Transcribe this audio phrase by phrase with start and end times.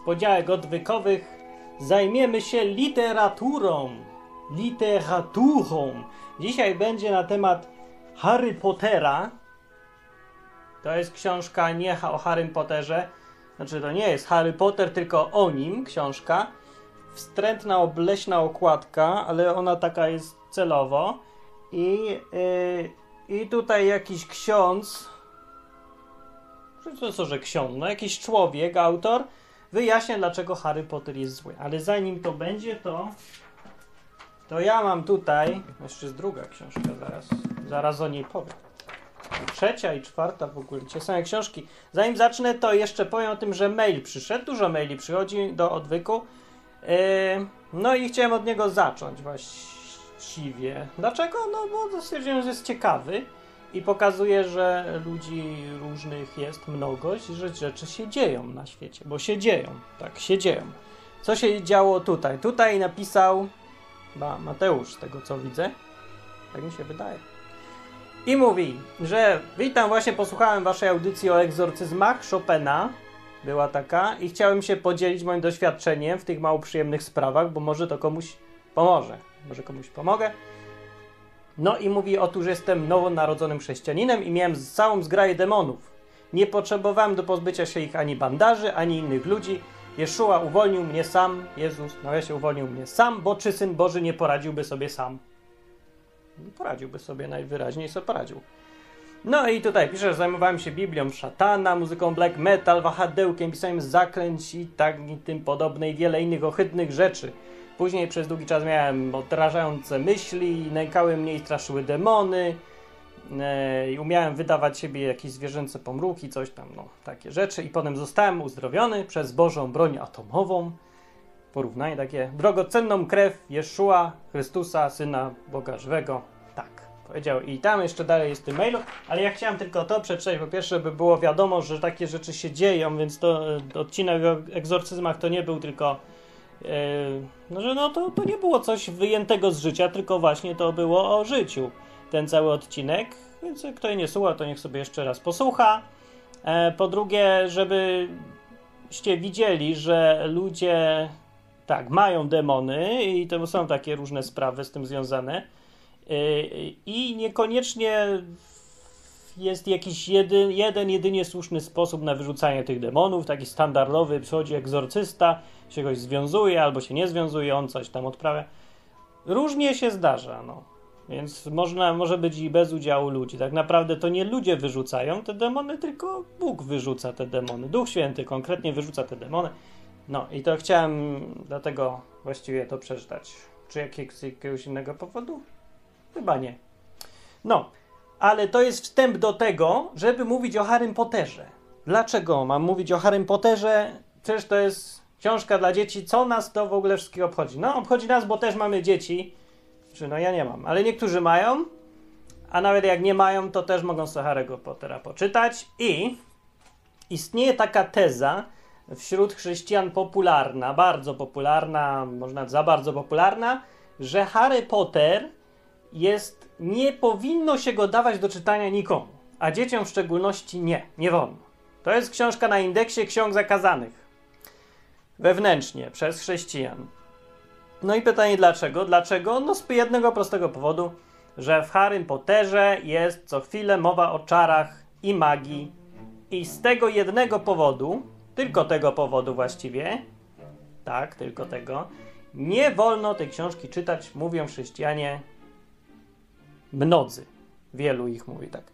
[0.00, 1.24] niespodziałek odwykowych
[1.78, 3.90] zajmiemy się literaturą.
[4.50, 6.04] Literaturą.
[6.40, 7.68] Dzisiaj będzie na temat
[8.16, 9.30] Harry Pottera.
[10.82, 13.08] To jest książka nie o Harrym Potterze.
[13.56, 16.46] Znaczy, to nie jest Harry Potter, tylko o nim książka.
[17.14, 21.18] Wstrętna, obleśna okładka, ale ona taka jest celowo.
[21.72, 22.90] I, yy,
[23.28, 25.08] i tutaj jakiś ksiądz
[27.00, 29.24] to co, że ksiądz, no jakiś człowiek, autor,
[29.72, 31.54] wyjaśnia, dlaczego Harry Potter jest zły.
[31.58, 33.08] Ale zanim to będzie, to
[34.50, 37.28] to ja mam tutaj, jeszcze jest druga książka, zaraz,
[37.68, 38.54] zaraz o niej powiem.
[39.52, 41.66] Trzecia i czwarta w ogóle, te same książki.
[41.92, 46.24] Zanim zacznę, to jeszcze powiem o tym, że mail przyszedł, dużo maili przychodzi do odwyku.
[46.82, 46.88] Yy,
[47.72, 50.88] no i chciałem od niego zacząć właściwie.
[50.98, 51.38] Dlaczego?
[51.52, 53.24] No bo stwierdziłem, że jest ciekawy
[53.74, 59.38] i pokazuje, że ludzi różnych jest mnogość, że rzeczy się dzieją na świecie, bo się
[59.38, 59.68] dzieją,
[59.98, 60.62] tak, się dzieją.
[61.22, 62.38] Co się działo tutaj?
[62.38, 63.48] Tutaj napisał
[64.16, 65.70] ba, Mateusz, z tego co widzę,
[66.52, 67.18] tak mi się wydaje.
[68.26, 72.88] I mówi, że witam, właśnie posłuchałem waszej audycji o egzorcyzmach Chopina,
[73.44, 77.86] była taka, i chciałem się podzielić moim doświadczeniem w tych mało przyjemnych sprawach, bo może
[77.86, 78.36] to komuś
[78.74, 79.18] pomoże,
[79.48, 80.30] może komuś pomogę.
[81.60, 85.90] No i mówi, otóż jestem nowonarodzonym chrześcijaninem i miałem całą zgraję demonów.
[86.32, 89.60] Nie potrzebowałem do pozbycia się ich ani bandaży, ani innych ludzi.
[89.98, 94.02] Jeszua uwolnił mnie sam, Jezus, no ja się uwolnił mnie sam, bo czy Syn Boży
[94.02, 95.18] nie poradziłby sobie sam?
[96.58, 98.40] Poradziłby sobie najwyraźniej, co poradził.
[99.24, 104.54] No i tutaj pisze, że zajmowałem się Biblią szatana, muzyką black metal, wahadełkiem, pisaniem zaklęć
[104.54, 107.32] i tak i tym podobne i wiele innych ohydnych rzeczy.
[107.80, 112.54] Później przez długi czas miałem odrażające myśli, nękały mnie i straszyły demony.
[113.40, 117.62] E, I umiałem wydawać siebie jakieś zwierzęce pomruki, coś tam, no, takie rzeczy.
[117.62, 120.70] I potem zostałem uzdrowiony przez Bożą broń atomową.
[121.52, 122.30] Porównanie takie.
[122.36, 126.22] Drogocenną krew Jeszua, Chrystusa, Syna Boga Żywego.
[126.54, 126.70] Tak,
[127.06, 127.40] powiedział.
[127.40, 130.38] I tam jeszcze dalej jest tym mailu, ale ja chciałem tylko to przeczytać.
[130.38, 134.54] Po pierwsze, żeby było wiadomo, że takie rzeczy się dzieją, więc to e, odcinek o
[134.54, 135.96] egzorcyzmach to nie był tylko
[137.50, 141.18] no, że no to, to nie było coś wyjętego z życia, tylko właśnie to było
[141.18, 141.70] o życiu.
[142.10, 143.08] Ten cały odcinek,
[143.42, 145.82] więc kto nie słucha, to niech sobie jeszcze raz posłucha.
[146.44, 151.08] E, po drugie, żebyście widzieli, że ludzie
[151.66, 155.42] tak, mają demony i to są takie różne sprawy z tym związane.
[156.10, 156.42] E,
[156.86, 158.06] I niekoniecznie
[159.38, 165.40] jest jakiś jeden, jeden, jedynie słuszny sposób na wyrzucanie tych demonów, taki standardowy, przychodzi egzorcysta,
[165.68, 168.44] się goś związuje albo się nie związuje, on coś tam odprawia.
[169.26, 170.62] Różnie się zdarza, no.
[171.08, 173.38] Więc można, może być i bez udziału ludzi.
[173.38, 177.68] Tak naprawdę to nie ludzie wyrzucają te demony, tylko Bóg wyrzuca te demony.
[177.68, 179.48] Duch Święty konkretnie wyrzuca te demony.
[180.08, 183.32] No i to chciałem dlatego właściwie to przeczytać.
[183.68, 185.40] Czy jakiegoś, jakiegoś innego powodu?
[186.14, 186.54] Chyba nie.
[187.44, 187.70] No,
[188.20, 191.46] ale to jest wstęp do tego, żeby mówić o Harrym Potterze.
[191.86, 193.90] Dlaczego mam mówić o Harrym Potterze?
[194.22, 196.04] Przecież to jest książka dla dzieci.
[196.04, 197.58] Co nas to w ogóle wszystkiego obchodzi?
[197.58, 199.34] No, obchodzi nas, bo też mamy dzieci.
[199.92, 201.64] Czy no ja nie mam, ale niektórzy mają.
[202.50, 205.66] A nawet jak nie mają, to też mogą sobie Harry'ego Pottera poczytać.
[205.78, 206.18] I
[207.10, 208.44] istnieje taka teza
[208.96, 213.62] wśród chrześcijan popularna, bardzo popularna, można za bardzo popularna,
[214.00, 215.30] że Harry Potter
[215.92, 219.08] jest, nie powinno się go dawać do czytania nikomu,
[219.38, 221.36] a dzieciom w szczególności nie, nie wolno.
[221.82, 224.06] To jest książka na indeksie ksiąg zakazanych.
[225.18, 226.86] Wewnętrznie, przez chrześcijan.
[227.82, 228.84] No i pytanie dlaczego?
[228.84, 229.40] Dlaczego?
[229.40, 230.92] No z jednego prostego powodu,
[231.38, 235.72] że w Harrym Potterze jest co chwilę mowa o czarach i magii.
[236.30, 238.02] I z tego jednego powodu,
[238.34, 240.02] tylko tego powodu właściwie,
[240.84, 241.88] tak, tylko tego,
[242.34, 245.20] nie wolno tej książki czytać, mówią chrześcijanie,
[246.72, 247.26] Mnodzy.
[247.74, 248.64] Wielu ich mówi tak.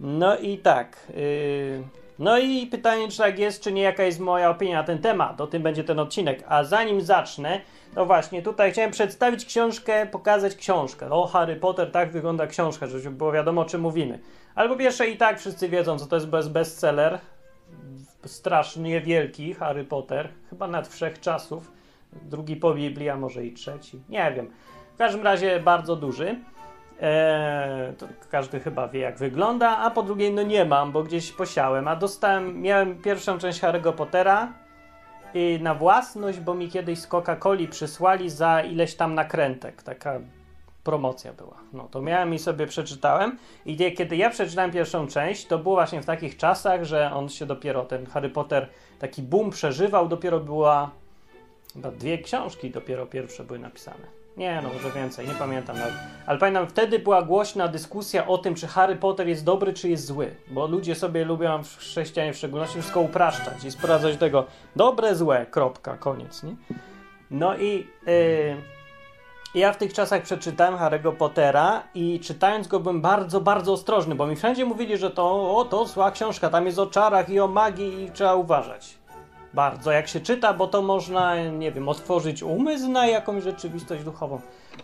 [0.00, 1.06] No i tak.
[1.16, 1.82] Yy,
[2.18, 5.40] no i pytanie, czy tak jest, czy nie, jaka jest moja opinia na ten temat.
[5.40, 6.44] O tym będzie ten odcinek.
[6.48, 7.60] A zanim zacznę,
[7.94, 11.10] to właśnie tutaj chciałem przedstawić książkę, pokazać książkę.
[11.10, 14.18] O, Harry Potter, tak wygląda książka, żeby było wiadomo, o czym mówimy.
[14.54, 17.18] Albo pierwsze i tak wszyscy wiedzą, co to jest bez bestseller.
[18.24, 21.72] Strasznie wielki Harry Potter, chyba nad wszechczasów.
[22.22, 24.00] Drugi po Biblii, a może i trzeci.
[24.08, 24.50] Nie wiem.
[24.94, 26.36] W każdym razie bardzo duży.
[27.00, 27.94] Eee,
[28.30, 31.96] każdy chyba wie, jak wygląda, a po drugie, no nie mam, bo gdzieś posiałem, a
[31.96, 34.52] dostałem, miałem pierwszą część Harry'ego Pottera
[35.34, 40.20] i na własność, bo mi kiedyś z Coca-Coli przysłali za ileś tam nakrętek, taka
[40.84, 41.56] promocja była.
[41.72, 43.38] No to miałem i sobie przeczytałem.
[43.66, 47.46] I kiedy ja przeczytałem pierwszą część, to było właśnie w takich czasach, że on się
[47.46, 48.68] dopiero, ten Harry Potter,
[48.98, 50.90] taki boom przeżywał, dopiero była.
[51.74, 54.17] Chyba dwie książki dopiero pierwsze były napisane.
[54.38, 55.94] Nie, no może więcej, nie pamiętam nawet.
[56.26, 60.06] Ale pamiętam, wtedy była głośna dyskusja o tym, czy Harry Potter jest dobry, czy jest
[60.06, 60.34] zły.
[60.48, 64.44] Bo ludzie sobie lubią, w chrześcijanie w szczególności, wszystko upraszczać i sprowadzać do tego
[64.76, 66.56] dobre, złe, kropka, koniec, nie?
[67.30, 68.56] No i yy,
[69.54, 74.26] ja w tych czasach przeczytałem Harry'ego Pottera i czytając go byłem bardzo, bardzo ostrożny, bo
[74.26, 77.48] mi wszędzie mówili, że to, o, to zła książka, tam jest o czarach i o
[77.48, 78.98] magii i trzeba uważać.
[79.54, 84.40] Bardzo, jak się czyta, bo to można, nie wiem, otworzyć umysł na jakąś rzeczywistość duchową,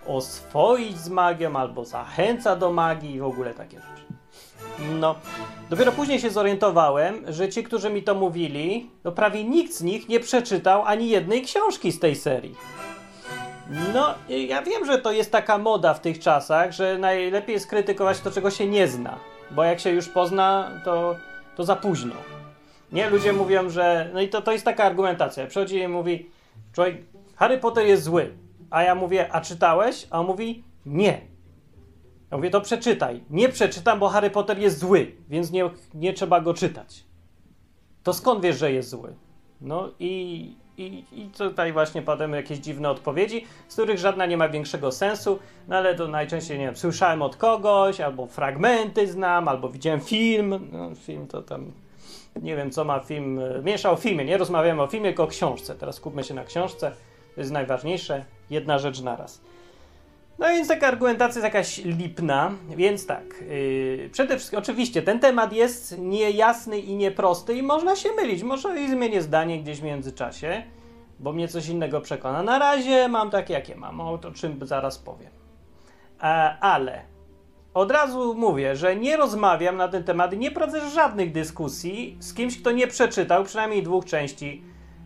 [0.06, 4.04] oswoić z magią albo zachęca do magii i w ogóle takie rzeczy.
[5.00, 5.14] No,
[5.70, 10.08] dopiero później się zorientowałem, że ci, którzy mi to mówili, to prawie nikt z nich
[10.08, 12.54] nie przeczytał ani jednej książki z tej serii.
[13.94, 18.20] No, ja wiem, że to jest taka moda w tych czasach, że najlepiej jest krytykować
[18.20, 19.18] to, czego się nie zna,
[19.50, 21.16] bo jak się już pozna, to,
[21.56, 22.14] to za późno.
[22.94, 24.10] Nie, ludzie mówią, że.
[24.14, 25.46] No i to, to jest taka argumentacja.
[25.46, 26.30] Przychodzi i mówi:
[26.72, 26.96] Człowiek,
[27.36, 28.30] Harry Potter jest zły.
[28.70, 30.06] A ja mówię: A czytałeś?
[30.10, 31.20] A on mówi: Nie.
[32.30, 33.24] Ja mówię: To przeczytaj.
[33.30, 37.04] Nie przeczytam, bo Harry Potter jest zły, więc nie, nie trzeba go czytać.
[38.02, 39.14] To skąd wiesz, że jest zły?
[39.60, 44.48] No i, i, i tutaj właśnie padamy jakieś dziwne odpowiedzi, z których żadna nie ma
[44.48, 45.38] większego sensu,
[45.68, 50.68] no ale to najczęściej, nie wiem, słyszałem od kogoś, albo fragmenty znam, albo widziałem film.
[50.72, 51.72] No, film to tam
[52.42, 53.40] nie wiem, co ma film.
[53.62, 55.74] Miesza o filmie, nie rozmawiamy o filmie, tylko o książce.
[55.74, 56.92] Teraz skupmy się na książce.
[57.34, 58.24] To jest najważniejsze.
[58.50, 59.40] Jedna rzecz naraz.
[60.38, 63.24] No więc taka argumentacja jest jakaś lipna, więc tak.
[63.48, 68.42] Yy, przede wszystkim, oczywiście, ten temat jest niejasny i nieprosty i można się mylić.
[68.42, 70.62] Może i zmienię zdanie gdzieś w międzyczasie,
[71.18, 72.42] bo mnie coś innego przekona.
[72.42, 75.30] Na razie mam takie, jakie mam, o to czym zaraz powiem.
[76.22, 76.24] E,
[76.60, 77.13] ale
[77.74, 82.60] od razu mówię, że nie rozmawiam na ten temat, nie prowadzę żadnych dyskusji z kimś,
[82.60, 84.62] kto nie przeczytał przynajmniej dwóch części,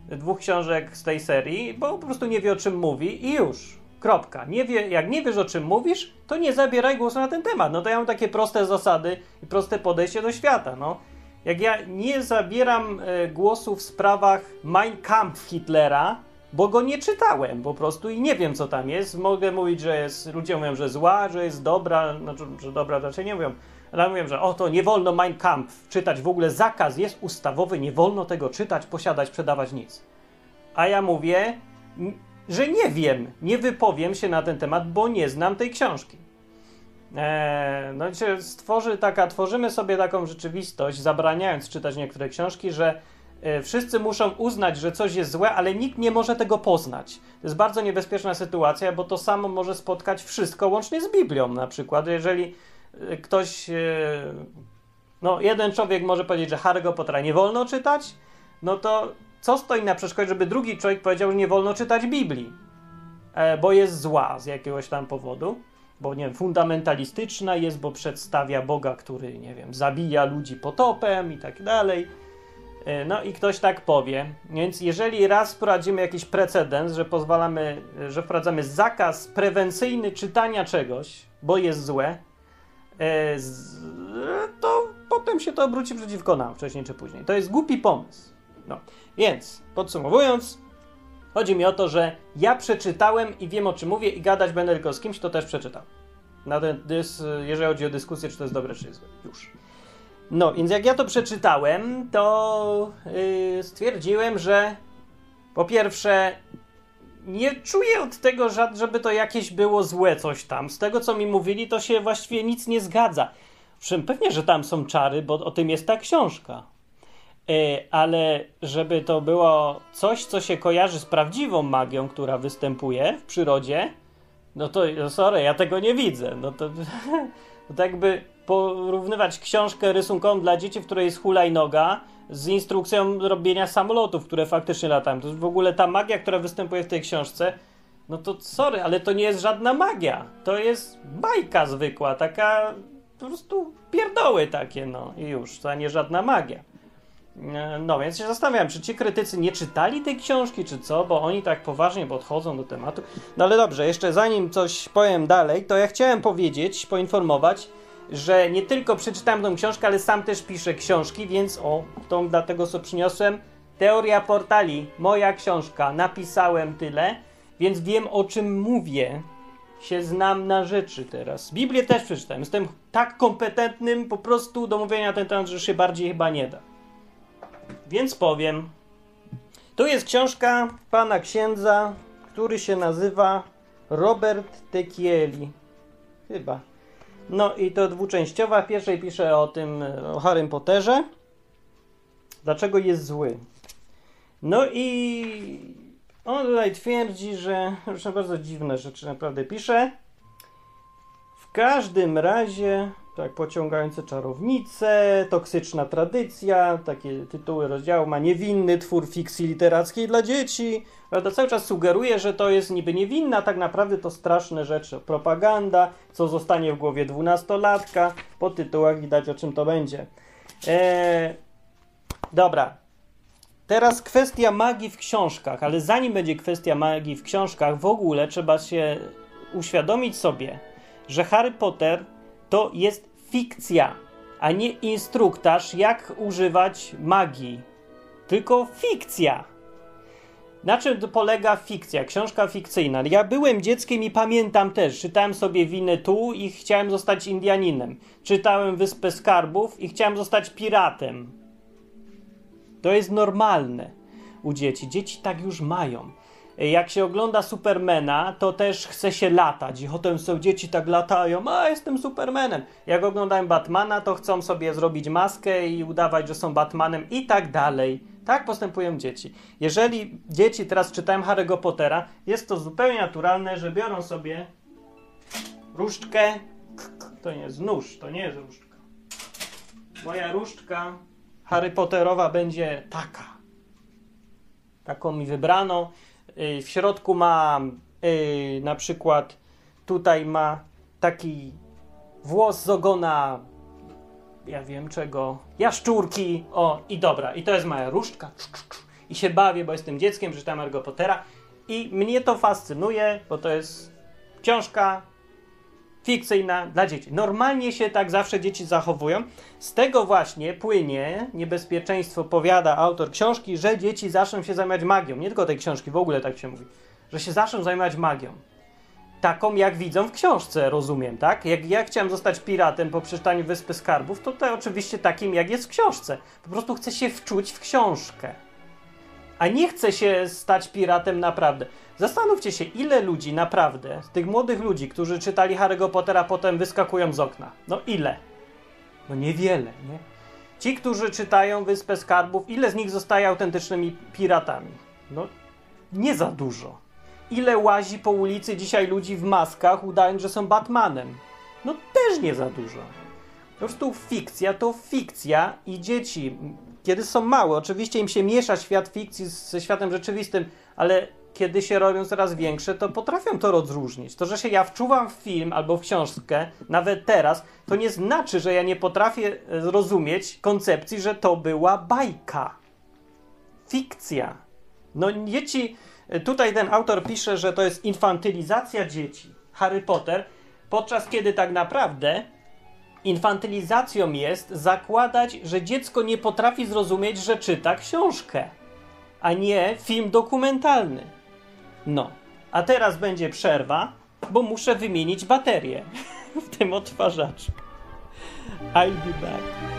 [0.09, 3.79] dwóch książek z tej serii, bo po prostu nie wie o czym mówi i już.
[4.01, 4.45] Kropka.
[4.45, 7.73] Nie wie, jak nie wiesz o czym mówisz, to nie zabieraj głosu na ten temat.
[7.73, 10.77] No to ja mam takie proste zasady i proste podejście do świata.
[10.77, 10.97] No.
[11.45, 16.17] Jak ja nie zabieram e, głosu w sprawach Mein Kampf Hitlera,
[16.53, 19.19] bo go nie czytałem po prostu i nie wiem, co tam jest.
[19.19, 23.25] Mogę mówić, że jest, ludzie mówią, że zła, że jest dobra, znaczy, że dobra raczej
[23.25, 23.55] nie mówią,
[23.93, 27.93] ale mówią, że oto nie wolno Mein Kampf czytać, w ogóle zakaz jest ustawowy, nie
[27.93, 30.03] wolno tego czytać, posiadać, sprzedawać nic.
[30.75, 31.59] A ja mówię,
[32.49, 36.17] że nie wiem, nie wypowiem się na ten temat, bo nie znam tej książki.
[37.17, 38.05] Eee, no
[38.41, 43.01] stworzy taka, tworzymy sobie taką rzeczywistość, zabraniając czytać niektóre książki, że
[43.63, 47.17] wszyscy muszą uznać, że coś jest złe, ale nikt nie może tego poznać.
[47.17, 51.67] To jest bardzo niebezpieczna sytuacja, bo to samo może spotkać wszystko, łącznie z Biblią na
[51.67, 52.07] przykład.
[52.07, 52.55] Jeżeli
[53.01, 53.75] e, ktoś, e,
[55.23, 58.15] no jeden człowiek może powiedzieć, że Harry'ego Pottera nie wolno czytać,
[58.63, 62.53] no to co stoi na przeszkodzie, żeby drugi człowiek powiedział, że nie wolno czytać Biblii,
[63.61, 65.59] bo jest zła z jakiegoś tam powodu,
[66.01, 71.39] bo nie wiem, fundamentalistyczna jest, bo przedstawia Boga, który, nie wiem, zabija ludzi potopem i
[71.39, 72.28] tak dalej E,
[73.07, 74.35] no i ktoś tak powie.
[74.51, 81.57] Więc jeżeli raz wprowadzimy jakiś precedens, że pozwalamy, że wprowadzamy zakaz prewencyjny czytania czegoś, bo
[81.57, 82.19] jest złe,
[83.01, 83.37] e,
[84.61, 87.25] to potem się to obróci przeciwko nam wcześniej czy później.
[87.25, 88.33] To jest głupi pomysł.
[88.67, 88.81] No.
[89.17, 90.59] Więc podsumowując,
[91.35, 94.73] chodzi mi o to, że ja przeczytałem i wiem o czym mówię i gadać będę
[94.75, 95.83] tylko z kimś, kto też przeczytał.
[96.47, 99.09] Na ten dys, jeżeli chodzi o dyskusję, czy to jest dobre, czy jest złe.
[99.25, 99.51] Już.
[100.31, 102.93] No, więc jak ja to przeczytałem, to
[103.57, 104.77] yy, stwierdziłem, że
[105.55, 106.33] po pierwsze
[107.27, 110.71] nie czuję od tego, żeby to jakieś było złe coś tam.
[110.71, 113.31] Z tego, co mi mówili, to się właściwie nic nie zgadza.
[113.81, 116.63] Przym pewnie, że tam są czary, bo o tym jest ta książka.
[117.49, 117.55] Yy,
[117.91, 123.93] ale żeby to było coś, co się kojarzy z prawdziwą magią, która występuje w przyrodzie,
[124.57, 126.37] no to sorry, ja tego nie widzę.
[126.41, 126.71] No to,
[127.69, 133.67] to tak jakby porównywać książkę rysunkową dla dzieci, w której jest hulajnoga, z instrukcją robienia
[133.67, 135.21] samolotów, które faktycznie latają.
[135.21, 137.53] To jest w ogóle ta magia, która występuje w tej książce.
[138.09, 140.25] No to sorry, ale to nie jest żadna magia.
[140.45, 142.75] To jest bajka zwykła, taka
[143.19, 146.61] po prostu pierdoły takie, no i już, to nie żadna magia.
[147.43, 151.23] E, no więc się zastanawiam, czy ci krytycy nie czytali tej książki, czy co, bo
[151.23, 153.03] oni tak poważnie podchodzą do tematu.
[153.37, 157.69] No ale dobrze, jeszcze zanim coś powiem dalej, to ja chciałem powiedzieć, poinformować,
[158.13, 162.67] że nie tylko przeczytałem tą książkę, ale sam też piszę książki, więc o, tą dlatego
[162.67, 163.41] co przyniosłem.
[163.79, 167.17] Teoria portali, moja książka, napisałem tyle,
[167.61, 169.23] więc wiem o czym mówię.
[169.81, 171.55] się znam na rzeczy teraz.
[171.55, 172.41] Biblię też przeczytałem.
[172.43, 176.49] Jestem tak kompetentnym po prostu do mówienia na ten temat, że się bardziej chyba nie
[176.49, 176.68] da.
[177.87, 178.69] Więc powiem.
[179.77, 181.95] Tu jest książka pana księdza,
[182.33, 183.43] który się nazywa
[183.91, 185.51] Robert Tekieli.
[186.29, 186.61] Chyba.
[187.31, 188.63] No i to dwuczęściowa.
[188.63, 189.85] W pierwszej pisze o tym,
[190.15, 191.05] o Harrym Potterze.
[192.45, 193.39] Dlaczego jest zły.
[194.43, 195.75] No i
[196.25, 199.93] on tutaj twierdzi, że zresztą bardzo dziwne rzeczy naprawdę pisze.
[201.41, 209.47] W każdym razie, tak, pociągające czarownice, toksyczna tradycja, takie tytuły rozdziału ma niewinny twór fikcji
[209.47, 210.85] literackiej dla dzieci.
[211.11, 215.01] Prawda, cały czas sugeruje, że to jest niby niewinna, tak naprawdę to straszne rzeczy.
[215.01, 218.15] Propaganda, co zostanie w głowie dwunastolatka.
[218.39, 220.07] Po tytułach widać o czym to będzie.
[220.69, 221.35] Eee,
[222.33, 222.77] dobra,
[223.67, 228.59] Teraz kwestia magii w książkach, ale zanim będzie kwestia magii w książkach, w ogóle trzeba
[228.59, 228.97] się
[229.55, 230.59] uświadomić sobie,
[231.09, 232.05] że Harry Potter
[232.51, 233.95] to jest fikcja,
[234.41, 237.61] a nie instruktaż, jak używać magii.
[238.27, 239.45] Tylko fikcja.
[240.65, 242.05] Na czym polega fikcja?
[242.05, 243.03] Książka fikcyjna.
[243.11, 245.01] Ja byłem dzieckiem i pamiętam też.
[245.01, 247.97] Czytałem sobie Winy tu i chciałem zostać Indianinem.
[248.23, 251.33] Czytałem Wyspę Skarbów i chciałem zostać piratem.
[252.83, 253.91] To jest normalne
[254.43, 254.89] u dzieci.
[254.89, 256.11] Dzieci tak już mają.
[256.59, 259.81] Jak się ogląda Supermana, to też chce się latać.
[259.81, 262.63] I potem są dzieci tak latają, a jestem Supermanem.
[262.87, 267.51] Jak oglądają Batmana, to chcą sobie zrobić maskę i udawać, że są Batmanem i tak
[267.51, 268.05] dalej.
[268.25, 269.35] Tak postępują dzieci.
[269.61, 274.47] Jeżeli dzieci teraz czytają Harry'ego Pottera, jest to zupełnie naturalne, że biorą sobie
[275.75, 276.35] różdżkę.
[277.23, 278.77] To nie jest nóż, to nie jest różdżka.
[280.05, 280.93] Moja różdżka
[281.45, 283.25] Harry Potterowa będzie taka.
[284.85, 285.93] Taką mi wybrano.
[286.39, 287.61] Y, w środku ma
[288.03, 289.37] yy, na przykład
[289.87, 290.65] tutaj ma
[291.01, 291.53] taki
[292.25, 293.41] włos z ogona
[294.49, 298.31] ja wiem czego, jaszczurki, o i dobra, i to jest moja różdżka.
[299.11, 301.25] I się bawię, bo jestem dzieckiem, czytam Harry Pottera.
[301.69, 303.93] I mnie to fascynuje, bo to jest
[304.43, 305.03] książka
[306.09, 307.13] fikcyjna dla dzieci.
[307.13, 309.23] Normalnie się tak zawsze dzieci zachowują.
[309.59, 315.17] Z tego właśnie płynie niebezpieczeństwo, powiada autor książki, że dzieci zaczną się zajmować magią.
[315.17, 316.65] Nie tylko tej książki, w ogóle tak się mówi.
[317.13, 318.33] Że się zaczną zajmować magią.
[319.21, 321.45] Taką, jak widzą w książce, rozumiem, tak?
[321.45, 325.65] Jak ja chciałem zostać piratem po przeczytaniu Wyspy Skarbów, to to oczywiście takim, jak jest
[325.65, 326.19] w książce.
[326.43, 328.35] Po prostu chcę się wczuć w książkę.
[329.39, 331.67] A nie chcę się stać piratem naprawdę.
[331.97, 337.21] Zastanówcie się, ile ludzi naprawdę, tych młodych ludzi, którzy czytali Harry'ego Pottera, potem wyskakują z
[337.21, 337.51] okna.
[337.69, 338.17] No ile?
[339.09, 339.99] No niewiele, nie?
[340.59, 344.71] Ci, którzy czytają Wyspę Skarbów, ile z nich zostaje autentycznymi piratami?
[345.11, 345.27] No
[345.93, 346.79] nie za dużo.
[347.31, 351.15] Ile łazi po ulicy dzisiaj ludzi w maskach, udając, że są Batmanem?
[351.65, 352.79] No też nie za dużo.
[353.53, 356.39] Po prostu fikcja to fikcja i dzieci,
[356.83, 360.45] kiedy są małe, oczywiście im się miesza świat fikcji ze światem rzeczywistym,
[360.77, 364.17] ale kiedy się robią coraz większe, to potrafią to rozróżnić.
[364.17, 368.41] To, że się ja wczuwam w film albo w książkę, nawet teraz, to nie znaczy,
[368.41, 372.57] że ja nie potrafię zrozumieć koncepcji, że to była bajka.
[373.69, 374.37] Fikcja.
[374.95, 375.77] No dzieci,
[376.25, 379.35] tutaj ten autor pisze, że to jest infantylizacja dzieci.
[379.53, 380.25] Harry Potter,
[380.71, 382.25] podczas kiedy tak naprawdę
[383.09, 388.49] infantylizacją jest zakładać, że dziecko nie potrafi zrozumieć, że czyta książkę,
[389.21, 391.07] a nie film dokumentalny.
[391.87, 392.11] No,
[392.53, 393.93] a teraz będzie przerwa,
[394.31, 395.85] bo muszę wymienić baterię
[396.47, 397.53] w tym odtwarzaczu.
[398.75, 399.78] I'll be back.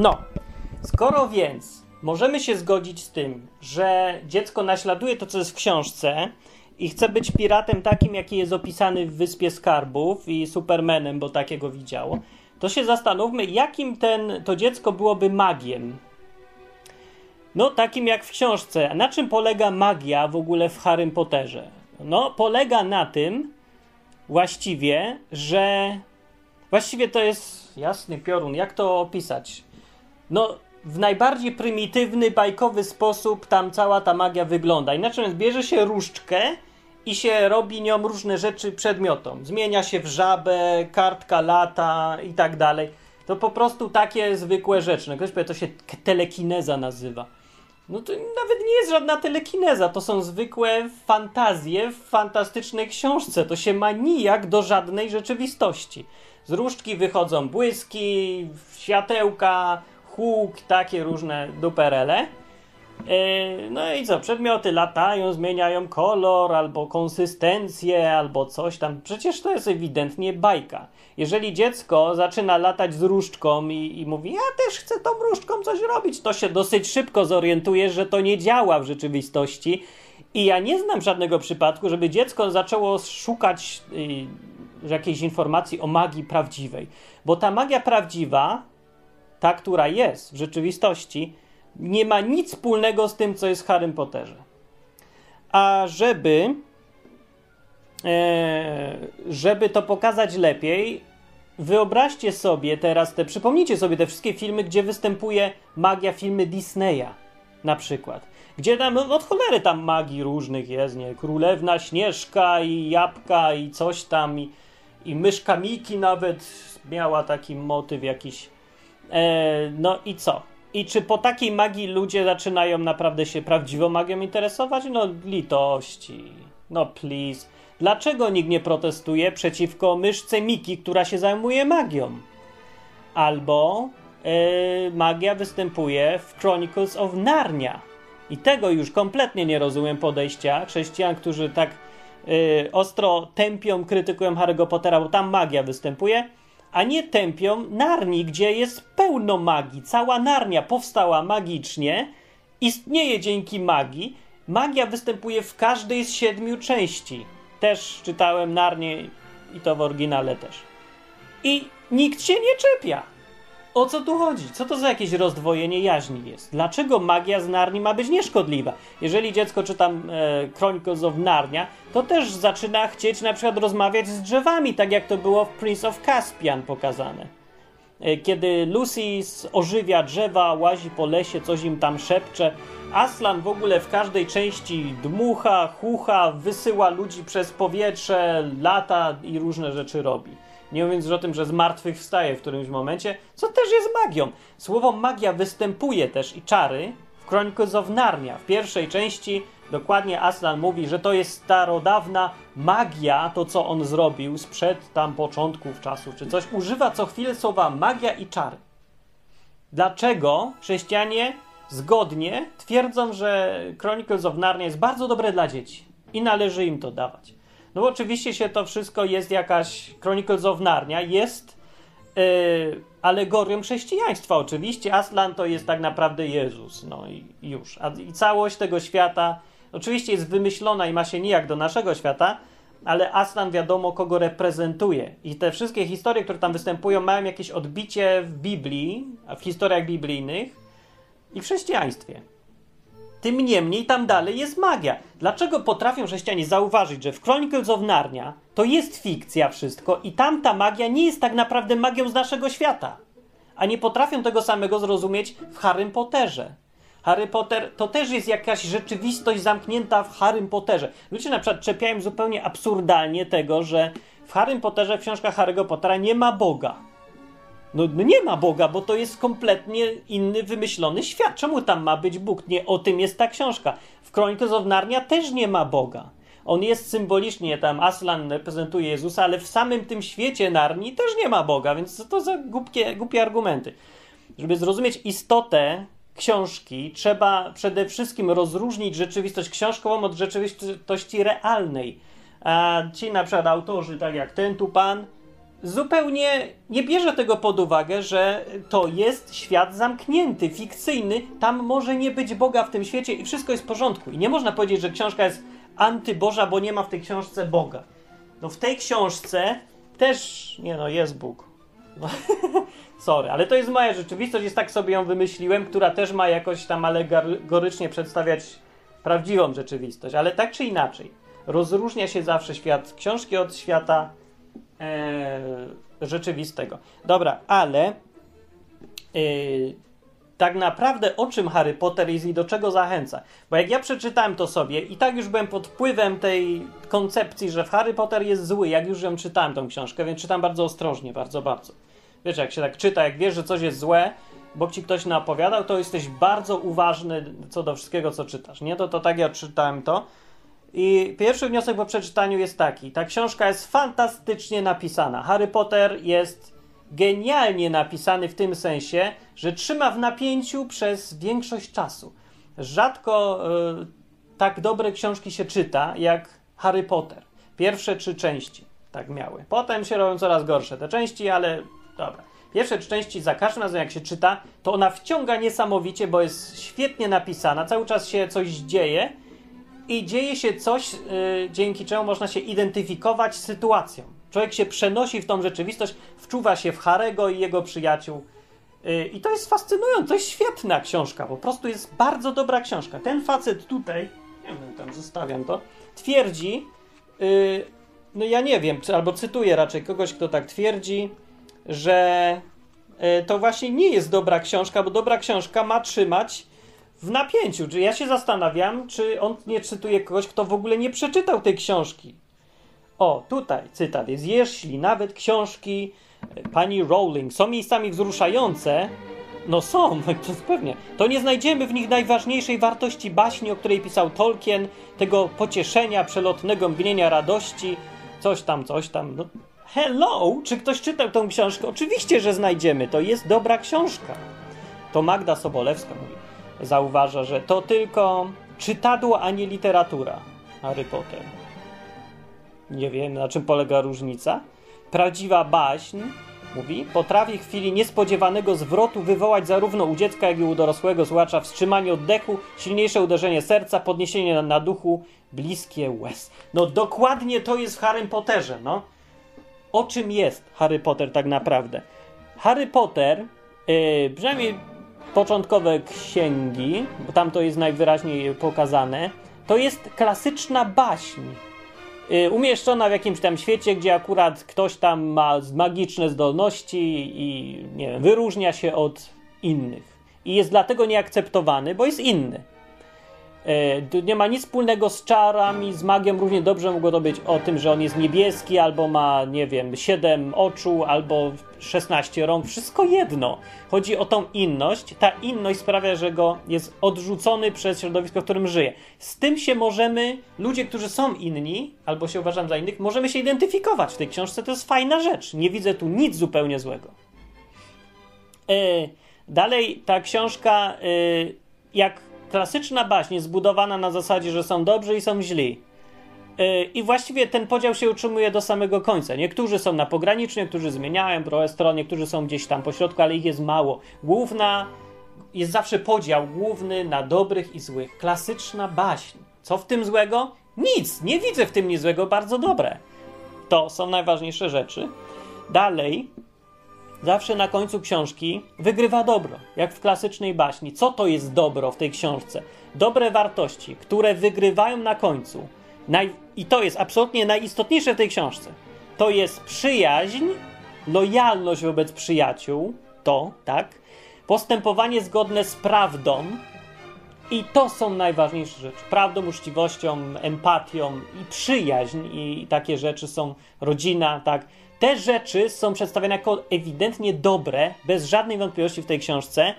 [0.00, 0.18] No,
[0.82, 6.28] skoro więc możemy się zgodzić z tym, że dziecko naśladuje to, co jest w książce
[6.78, 11.70] i chce być piratem takim, jaki jest opisany w Wyspie Skarbów i Supermanem, bo takiego
[11.70, 12.18] widziało,
[12.58, 15.96] to się zastanówmy, jakim ten, to dziecko byłoby magiem.
[17.54, 18.94] No, takim jak w książce.
[18.94, 21.70] Na czym polega magia w ogóle w Harrym Potterze?
[22.00, 23.52] No, polega na tym
[24.28, 25.98] właściwie, że
[26.70, 28.54] właściwie to jest jasny piorun.
[28.54, 29.69] Jak to opisać?
[30.30, 34.94] No, w najbardziej prymitywny, bajkowy sposób tam cała ta magia wygląda.
[34.94, 36.42] Inaczej bierze się różdżkę
[37.06, 39.46] i się robi nią różne rzeczy przedmiotom.
[39.46, 42.88] Zmienia się w żabę, kartka lata i tak dalej.
[43.26, 45.10] To po prostu takie zwykłe rzeczy.
[45.10, 45.68] No, ktoś powie, to się
[46.04, 47.26] telekineza nazywa.
[47.88, 53.44] No to nawet nie jest żadna telekineza, to są zwykłe fantazje w fantastycznej książce.
[53.44, 56.06] To się ma nijak do żadnej rzeczywistości.
[56.44, 59.82] Z różdżki wychodzą błyski, światełka,
[60.16, 62.26] huk, takie różne duperele.
[63.08, 69.00] E, no i co, przedmioty latają, zmieniają kolor, albo konsystencję, albo coś tam.
[69.04, 70.86] Przecież to jest ewidentnie bajka.
[71.16, 75.80] Jeżeli dziecko zaczyna latać z różdżką i, i mówi, ja też chcę tą różdżką coś
[75.80, 79.82] robić, to się dosyć szybko zorientuje, że to nie działa w rzeczywistości.
[80.34, 86.24] I ja nie znam żadnego przypadku, żeby dziecko zaczęło szukać y, jakiejś informacji o magii
[86.24, 86.86] prawdziwej.
[87.24, 88.62] Bo ta magia prawdziwa,
[89.40, 91.32] ta, która jest w rzeczywistości,
[91.76, 94.36] nie ma nic wspólnego z tym, co jest w Harrym Potterze.
[95.52, 96.54] A żeby,
[98.04, 98.96] e,
[99.28, 101.00] żeby to pokazać lepiej,
[101.58, 107.06] wyobraźcie sobie teraz te, przypomnijcie sobie te wszystkie filmy, gdzie występuje magia, filmy Disneya
[107.64, 108.26] na przykład.
[108.58, 111.14] Gdzie tam od cholery tam magii różnych jest, nie?
[111.14, 114.50] Królewna Śnieżka i Jabłka i coś tam i,
[115.04, 116.44] i myszka Miki nawet
[116.90, 118.48] miała taki motyw jakiś.
[119.12, 120.42] E, no i co?
[120.74, 124.84] I czy po takiej magii ludzie zaczynają naprawdę się prawdziwą magią interesować?
[124.90, 126.24] No litości.
[126.70, 127.46] No please.
[127.78, 132.10] Dlaczego nikt nie protestuje przeciwko myszce Miki, która się zajmuje magią?
[133.14, 133.88] Albo
[134.24, 134.30] yy,
[134.94, 137.80] magia występuje w Chronicles of Narnia.
[138.30, 141.70] I tego już kompletnie nie rozumiem podejścia chrześcijan, którzy tak
[142.26, 146.28] yy, ostro tępią, krytykują Harry'ego Pottera, bo tam magia występuje
[146.72, 149.82] a nie tępią Narni, gdzie jest pełno magii.
[149.82, 152.12] Cała Narnia powstała magicznie,
[152.60, 154.16] istnieje dzięki magii.
[154.48, 157.26] Magia występuje w każdej z siedmiu części.
[157.60, 159.10] Też czytałem Narnię
[159.54, 160.58] i to w oryginale też.
[161.44, 163.02] I nikt się nie czepia.
[163.74, 164.50] O co tu chodzi?
[164.52, 166.52] Co to za jakieś rozdwojenie jaźni jest?
[166.52, 168.72] Dlaczego magia z Narni ma być nieszkodliwa?
[169.00, 174.22] Jeżeli dziecko czyta e, Chronicles of Narnia, to też zaczyna chcieć na przykład rozmawiać z
[174.22, 177.26] drzewami, tak jak to było w Prince of Caspian pokazane.
[178.00, 179.20] E, kiedy Lucy
[179.52, 182.52] ożywia drzewa, łazi po lesie, coś im tam szepcze,
[182.92, 189.72] Aslan w ogóle w każdej części dmucha, chucha, wysyła ludzi przez powietrze, lata i różne
[189.72, 190.36] rzeczy robi.
[190.72, 193.88] Nie mówiąc już o tym, że z martwych wstaje w którymś momencie, co też jest
[194.04, 194.32] magią.
[194.58, 198.38] Słowo magia występuje też i czary w Chronicles of Narnia.
[198.38, 204.38] W pierwszej części dokładnie Aslan mówi, że to jest starodawna magia, to co on zrobił
[204.38, 206.44] sprzed tam początków czasów czy coś.
[206.52, 208.56] Używa co chwilę słowa magia i czary.
[209.72, 211.36] Dlaczego chrześcijanie
[211.68, 216.90] zgodnie twierdzą, że Chronicles of Narnia jest bardzo dobre dla dzieci i należy im to
[216.90, 217.39] dawać?
[217.74, 221.56] No oczywiście się to wszystko jest jakaś Chronicles of Narnia, jest
[222.16, 222.22] yy,
[223.02, 224.94] alegorią chrześcijaństwa oczywiście.
[224.94, 227.78] Aslan to jest tak naprawdę Jezus, no i już.
[227.78, 229.40] A, I całość tego świata
[229.72, 232.38] oczywiście jest wymyślona i ma się nijak do naszego świata,
[232.84, 235.14] ale Aslan wiadomo kogo reprezentuje.
[235.24, 239.06] I te wszystkie historie, które tam występują, mają jakieś odbicie w Biblii,
[239.38, 240.56] w historiach biblijnych
[241.34, 242.20] i w chrześcijaństwie.
[243.20, 244.96] Tym niemniej tam dalej jest magia.
[245.18, 250.42] Dlaczego potrafią chrześcijanie zauważyć, że w Chronicles of Narnia to jest fikcja wszystko i tam
[250.42, 252.96] ta magia nie jest tak naprawdę magią z naszego świata?
[253.56, 256.54] A nie potrafią tego samego zrozumieć w Harrym Potterze.
[257.02, 260.92] Harry Potter to też jest jakaś rzeczywistość zamknięta w Harrym Potterze.
[261.10, 263.90] Ludzie na przykład czepiają zupełnie absurdalnie tego, że
[264.26, 266.89] w Harrym Potterze, w książkach Harry'ego Pottera nie ma Boga.
[267.74, 271.34] No, no, nie ma Boga, bo to jest kompletnie inny, wymyślony świat.
[271.36, 272.48] Czemu tam ma być Bóg?
[272.48, 273.76] Nie o tym jest ta książka.
[274.02, 276.10] W Chronicles of Narnia też nie ma Boga.
[276.44, 281.28] On jest symbolicznie, tam Aslan reprezentuje Jezusa, ale w samym tym świecie Narni też nie
[281.28, 283.74] ma Boga, więc co to za głupie, głupie argumenty.
[284.38, 291.98] Żeby zrozumieć istotę książki, trzeba przede wszystkim rozróżnić rzeczywistość książkową od rzeczywistości realnej.
[292.40, 295.06] A ci na przykład autorzy, tak jak ten tu pan,
[295.62, 302.10] zupełnie nie bierze tego pod uwagę, że to jest świat zamknięty, fikcyjny, tam może nie
[302.10, 304.10] być Boga w tym świecie i wszystko jest w porządku.
[304.10, 305.42] I nie można powiedzieć, że książka jest
[305.76, 307.82] antyboża, bo nie ma w tej książce Boga.
[308.42, 309.60] No w tej książce
[309.98, 311.44] też, nie no, jest Bóg.
[311.96, 312.08] No,
[313.06, 316.66] sorry, ale to jest moja rzeczywistość, jest tak sobie ją wymyśliłem, która też ma jakoś
[316.66, 318.44] tam alegorycznie przedstawiać
[319.02, 321.10] prawdziwą rzeczywistość, ale tak czy inaczej.
[321.46, 324.10] Rozróżnia się zawsze świat książki od świata
[326.00, 326.78] rzeczywistego.
[327.04, 327.92] Dobra, ale e,
[330.38, 333.22] tak naprawdę o czym Harry Potter jest i do czego zachęca.
[333.50, 337.64] Bo jak ja przeczytałem to sobie i tak już byłem pod wpływem tej koncepcji, że
[337.64, 341.42] Harry Potter jest zły, jak już ją czytałem tą książkę, więc czytam bardzo ostrożnie, bardzo,
[341.42, 341.72] bardzo.
[342.24, 344.12] Wiesz, jak się tak czyta, jak wiesz, że coś jest złe,
[344.54, 348.76] bo ci ktoś napowiadał, to jesteś bardzo uważny co do wszystkiego, co czytasz, nie?
[348.76, 350.06] To, to tak ja czytałem to.
[350.72, 352.92] I pierwszy wniosek po przeczytaniu jest taki.
[352.92, 355.22] Ta książka jest fantastycznie napisana.
[355.22, 356.54] Harry Potter jest
[356.92, 362.12] genialnie napisany w tym sensie, że trzyma w napięciu przez większość czasu.
[362.58, 363.44] Rzadko
[363.82, 363.86] y,
[364.38, 367.22] tak dobre książki się czyta jak Harry Potter.
[367.56, 369.44] Pierwsze trzy części tak miały.
[369.48, 371.62] Potem się robią coraz gorsze te części, ale
[371.98, 372.22] dobra.
[372.54, 376.60] Pierwsze trzy części za każdym razem jak się czyta, to ona wciąga niesamowicie, bo jest
[376.60, 379.12] świetnie napisana, cały czas się coś dzieje
[379.90, 380.98] i dzieje się coś, yy,
[381.52, 384.04] dzięki czemu można się identyfikować z sytuacją.
[384.30, 388.24] Człowiek się przenosi w tą rzeczywistość, wczuwa się w Harego i jego przyjaciół.
[388.84, 392.98] Yy, I to jest fascynujące, to jest świetna książka, po prostu jest bardzo dobra książka.
[392.98, 394.08] Ten facet tutaj,
[394.42, 395.60] nie wiem, tam zostawiam to,
[395.94, 396.66] twierdzi,
[397.20, 397.64] yy,
[398.14, 401.10] no ja nie wiem, albo cytuję raczej kogoś, kto tak twierdzi,
[401.66, 402.40] że
[403.26, 406.46] to właśnie nie jest dobra książka, bo dobra książka ma trzymać
[407.02, 407.68] w napięciu.
[407.68, 411.54] Czy ja się zastanawiam, czy on nie czytuje kogoś, kto w ogóle nie przeczytał tej
[411.54, 412.14] książki.
[412.98, 414.26] O, tutaj cytat jest.
[414.26, 415.92] Jeśli nawet książki
[416.36, 418.88] e, pani Rowling są miejscami wzruszające,
[419.48, 424.10] no są, to pewnie, to nie znajdziemy w nich najważniejszej wartości baśni, o której pisał
[424.10, 427.76] Tolkien, tego pocieszenia, przelotnego mgnienia radości,
[428.20, 429.16] coś tam, coś tam.
[429.16, 429.24] No,
[429.66, 430.36] hello!
[430.44, 431.68] Czy ktoś czytał tą książkę?
[431.68, 432.88] Oczywiście, że znajdziemy.
[432.88, 434.14] To jest dobra książka.
[434.92, 436.29] To Magda Sobolewska mówi
[436.62, 438.26] zauważa, że to tylko
[438.58, 440.18] czytadło, a nie literatura
[440.62, 441.20] Harry Potter.
[442.70, 444.40] Nie wiem, na czym polega różnica.
[444.90, 445.98] Prawdziwa baśń,
[446.56, 451.40] mówi, potrafi w chwili niespodziewanego zwrotu wywołać zarówno u dziecka, jak i u dorosłego słuchacza
[451.40, 456.30] wstrzymanie oddechu, silniejsze uderzenie serca, podniesienie na, na duchu, bliskie łez.
[456.54, 458.82] No dokładnie to jest w Harry Potterze, no.
[459.72, 461.82] O czym jest Harry Potter tak naprawdę?
[462.38, 463.24] Harry Potter,
[463.68, 464.54] yy, przynajmniej
[465.14, 469.10] początkowe księgi, bo tam to jest najwyraźniej pokazane,
[469.46, 471.20] to jest klasyczna baśń.
[472.10, 477.90] Y, umieszczona w jakimś tam świecie, gdzie akurat ktoś tam ma magiczne zdolności i nie
[477.90, 479.10] wiem, wyróżnia się od
[479.42, 480.00] innych.
[480.24, 482.42] I jest dlatego nieakceptowany, bo jest inny.
[483.46, 486.18] E, nie ma nic wspólnego z czarami, z magią.
[486.18, 489.76] Równie dobrze mogło to być o tym, że on jest niebieski, albo ma, nie wiem,
[489.76, 492.46] 7 oczu, albo 16 rąk.
[492.46, 493.38] Wszystko jedno.
[493.70, 494.94] Chodzi o tą inność.
[494.98, 498.72] Ta inność sprawia, że go jest odrzucony przez środowisko, w którym żyje.
[498.98, 503.18] Z tym się możemy, ludzie, którzy są inni, albo się uważam za innych, możemy się
[503.18, 504.42] identyfikować w tej książce.
[504.42, 505.34] To jest fajna rzecz.
[505.34, 506.88] Nie widzę tu nic zupełnie złego.
[508.50, 508.88] E,
[509.28, 510.76] dalej, ta książka, e,
[511.74, 515.60] jak klasyczna baśń jest zbudowana na zasadzie, że są dobrzy i są źli.
[516.38, 519.16] Yy, I właściwie ten podział się utrzymuje do samego końca.
[519.16, 523.16] Niektórzy są na pograniczu, niektórzy zmieniają trochę stron, niektórzy są gdzieś tam po środku, ale
[523.16, 523.80] ich jest mało.
[524.02, 524.66] Główna
[525.34, 527.98] jest zawsze podział główny na dobrych i złych.
[527.98, 529.18] Klasyczna baśń.
[529.42, 530.30] Co w tym złego?
[530.56, 532.76] Nic, nie widzę w tym nic złego, bardzo dobre.
[533.48, 534.88] To są najważniejsze rzeczy.
[535.50, 536.10] Dalej,
[537.02, 540.72] zawsze na końcu książki wygrywa dobro, jak w klasycznej baśni.
[540.72, 542.42] Co to jest dobro w tej książce?
[542.74, 545.48] Dobre wartości, które wygrywają na końcu.
[545.88, 546.10] Naj...
[546.36, 548.50] I to jest absolutnie najistotniejsze w tej książce.
[548.96, 550.24] To jest przyjaźń,
[550.88, 553.74] lojalność wobec przyjaciół, to, tak,
[554.26, 556.24] postępowanie zgodne z prawdą,
[557.30, 558.78] i to są najważniejsze rzeczy.
[558.90, 564.46] Prawdą, uczciwością, empatią i przyjaźń i takie rzeczy są rodzina, tak.
[564.80, 569.54] Te rzeczy są przedstawione jako ewidentnie dobre, bez żadnej wątpliwości w tej książce.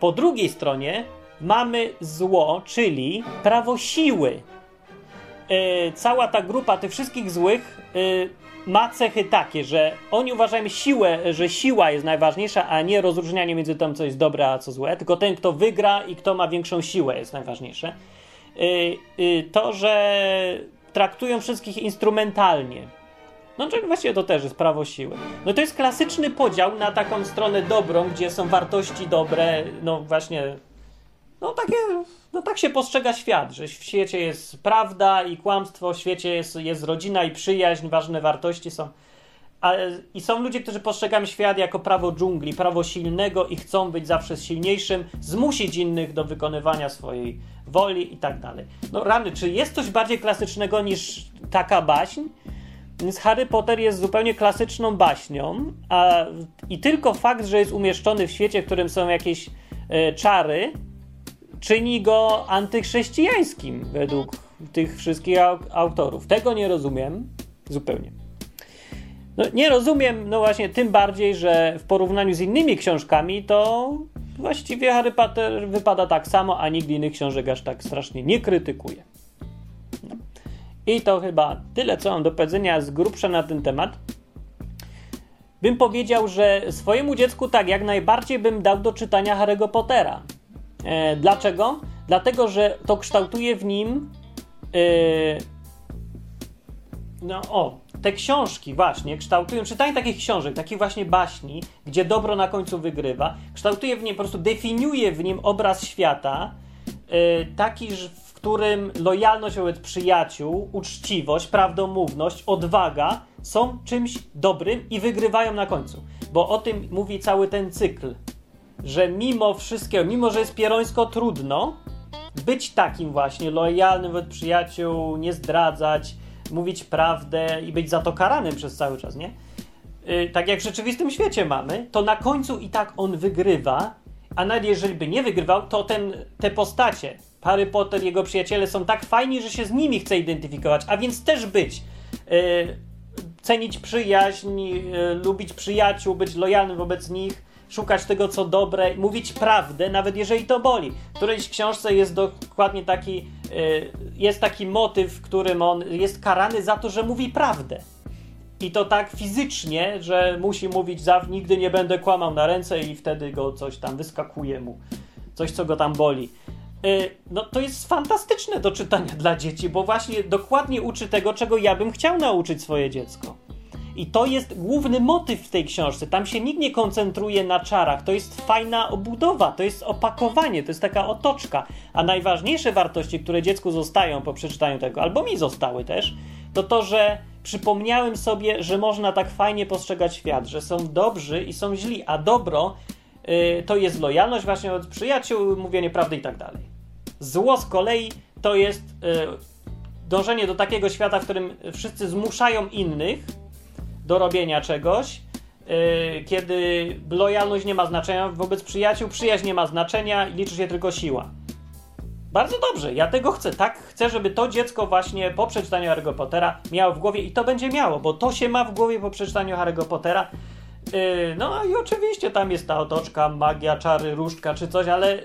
[0.00, 1.04] Po drugiej stronie
[1.40, 4.42] mamy zło, czyli prawo siły.
[5.48, 8.30] Yy, cała ta grupa tych wszystkich złych yy,
[8.66, 13.74] ma cechy takie, że oni uważają siłę, że siła jest najważniejsza, a nie rozróżnianie między
[13.74, 16.80] tym, co jest dobre, a co złe, tylko ten, kto wygra i kto ma większą
[16.80, 17.94] siłę jest najważniejsze.
[19.18, 20.20] Yy, to, że
[20.92, 23.01] traktują wszystkich instrumentalnie
[23.58, 25.16] no czyli właściwie to też jest prawo siły.
[25.46, 30.56] No to jest klasyczny podział na taką stronę dobrą, gdzie są wartości dobre, no właśnie,
[31.40, 31.76] no takie,
[32.32, 36.56] no tak się postrzega świat, że w świecie jest prawda i kłamstwo, w świecie jest,
[36.56, 38.88] jest rodzina i przyjaźń, ważne wartości są.
[39.60, 39.72] A,
[40.14, 44.36] I są ludzie, którzy postrzegają świat jako prawo dżungli, prawo silnego i chcą być zawsze
[44.36, 48.66] silniejszym, zmusić innych do wykonywania swojej woli i tak dalej.
[48.92, 52.20] No rany, czy jest coś bardziej klasycznego niż taka baśń?
[53.02, 56.26] Więc Harry Potter jest zupełnie klasyczną baśnią, a,
[56.70, 59.50] i tylko fakt, że jest umieszczony w świecie, w którym są jakieś
[59.88, 60.72] e, czary
[61.60, 64.36] czyni go antychrześcijańskim według
[64.72, 65.38] tych wszystkich
[65.70, 66.26] autorów.
[66.26, 67.28] Tego nie rozumiem
[67.70, 68.12] zupełnie.
[69.36, 73.92] No, nie rozumiem, no właśnie, tym bardziej, że w porównaniu z innymi książkami to
[74.38, 79.11] właściwie Harry Potter wypada tak samo, a nigdy innych książek aż tak strasznie nie krytykuje.
[80.86, 83.98] I to chyba tyle, co mam do powiedzenia z grubsza na ten temat.
[85.62, 90.22] Bym powiedział, że swojemu dziecku tak, jak najbardziej bym dał do czytania Harry'ego Pottera.
[90.84, 91.80] E, dlaczego?
[92.08, 94.10] Dlatego, że to kształtuje w nim.
[94.74, 95.38] E,
[97.22, 102.48] no o, te książki właśnie kształtują, czytanie takich książek, takich właśnie baśni, gdzie dobro na
[102.48, 106.54] końcu wygrywa, kształtuje w nim, po prostu definiuje w nim obraz świata,
[106.86, 107.88] yy, taki,
[108.42, 116.02] którym lojalność wobec przyjaciół, uczciwość, prawdomówność, odwaga są czymś dobrym i wygrywają na końcu.
[116.32, 118.14] Bo o tym mówi cały ten cykl,
[118.84, 121.76] że mimo wszystkiego, mimo że jest pierońsko trudno,
[122.46, 126.14] być takim właśnie lojalnym wobec przyjaciół, nie zdradzać,
[126.50, 129.30] mówić prawdę i być za to karanym przez cały czas, nie?
[130.06, 133.94] Yy, tak jak w rzeczywistym świecie mamy, to na końcu i tak on wygrywa,
[134.36, 138.84] a nawet jeżeli by nie wygrywał, to ten, te postacie, Harry Potter, jego przyjaciele są
[138.84, 141.82] tak fajni, że się z nimi chce identyfikować, a więc też być.
[142.30, 142.76] Yy,
[143.42, 149.90] cenić przyjaźń, yy, lubić przyjaciół, być lojalnym wobec nich, szukać tego, co dobre, mówić prawdę,
[149.90, 150.90] nawet jeżeli to boli.
[150.90, 156.62] W którejś książce jest dokładnie taki, y, jest taki motyw, w którym on jest karany
[156.62, 157.80] za to, że mówi prawdę.
[158.60, 162.96] I to tak fizycznie, że musi mówić, za, nigdy nie będę kłamał na ręce i
[162.96, 164.78] wtedy go coś tam wyskakuje mu.
[165.34, 166.28] Coś, co go tam boli.
[166.86, 171.56] Y, no to jest fantastyczne do czytania dla dzieci, bo właśnie dokładnie uczy tego, czego
[171.56, 173.36] ja bym chciał nauczyć swoje dziecko.
[173.96, 176.06] I to jest główny motyw w tej książce.
[176.06, 178.02] Tam się nikt nie koncentruje na czarach.
[178.02, 181.66] To jest fajna obudowa, to jest opakowanie, to jest taka otoczka.
[181.92, 186.14] A najważniejsze wartości, które dziecku zostają po przeczytaniu tego, albo mi zostały też,
[186.54, 191.52] to to, że przypomniałem sobie, że można tak fajnie postrzegać świat, że są dobrzy i
[191.52, 192.76] są źli, a dobro
[193.28, 196.71] yy, to jest lojalność właśnie od przyjaciół, mówienie prawdy i tak dalej.
[197.22, 199.38] Zło z kolei to jest yy,
[200.08, 203.24] dążenie do takiego świata, w którym wszyscy zmuszają innych
[204.06, 205.22] do robienia czegoś,
[205.66, 210.90] yy, kiedy lojalność nie ma znaczenia wobec przyjaciół, przyjaźń nie ma znaczenia liczy się tylko
[210.90, 211.30] siła.
[212.32, 213.52] Bardzo dobrze, ja tego chcę.
[213.52, 217.44] Tak chcę, żeby to dziecko właśnie po przeczytaniu Harry'ego Pottera miało w głowie i to
[217.44, 220.30] będzie miało, bo to się ma w głowie po przeczytaniu Harry'ego Pottera.
[220.92, 225.18] Yy, no i oczywiście tam jest ta otoczka, magia, czary, różdżka czy coś, ale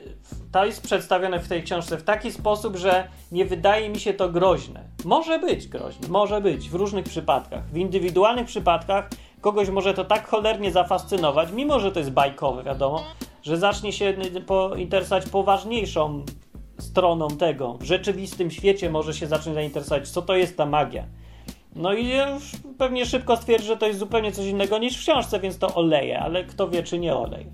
[0.51, 4.29] to jest przedstawione w tej książce w taki sposób, że nie wydaje mi się to
[4.29, 4.83] groźne.
[5.05, 7.69] Może być groźne, może być w różnych przypadkach.
[7.69, 9.09] W indywidualnych przypadkach
[9.41, 13.03] kogoś może to tak cholernie zafascynować, mimo że to jest bajkowe, wiadomo,
[13.43, 14.13] że zacznie się
[14.77, 16.25] interesować poważniejszą
[16.79, 17.73] stroną tego.
[17.73, 21.05] W rzeczywistym świecie może się zacząć zainteresować, co to jest ta magia.
[21.75, 25.39] No i już pewnie szybko stwierdzi, że to jest zupełnie coś innego niż w książce,
[25.39, 27.45] więc to oleje, ale kto wie, czy nie olej.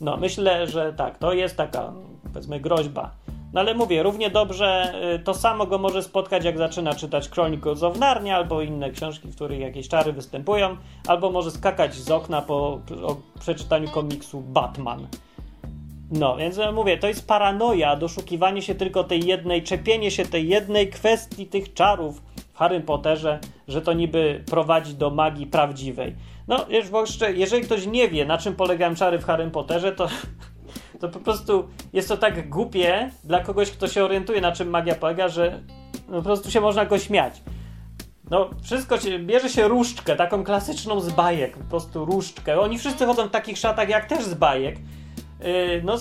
[0.00, 1.92] No, myślę, że tak, to jest taka,
[2.34, 3.10] powiedzmy, groźba.
[3.52, 7.82] No ale mówię, równie dobrze y, to samo go może spotkać, jak zaczyna czytać Chronicles
[7.82, 12.42] of Narnia albo inne książki, w których jakieś czary występują, albo może skakać z okna
[12.42, 12.80] po
[13.40, 15.06] przeczytaniu komiksu Batman.
[16.10, 20.90] No, więc mówię, to jest paranoja, doszukiwanie się tylko tej jednej, czepienie się tej jednej
[20.90, 22.22] kwestii tych czarów
[22.54, 26.14] w Harry Potterze, że to niby prowadzi do magii prawdziwej.
[26.48, 30.08] No, jeszcze, jeżeli ktoś nie wie, na czym polegają czary w Harry Potterze, to,
[31.00, 34.94] to po prostu jest to tak głupie dla kogoś, kto się orientuje, na czym magia
[34.94, 35.60] polega, że
[36.08, 37.42] no, po prostu się można go śmiać.
[38.30, 42.60] No, wszystko się, bierze się różdżkę, taką klasyczną z bajek, po prostu różdżkę.
[42.60, 44.76] Oni wszyscy chodzą w takich szatach jak też z bajek.
[45.40, 45.96] Yy, no,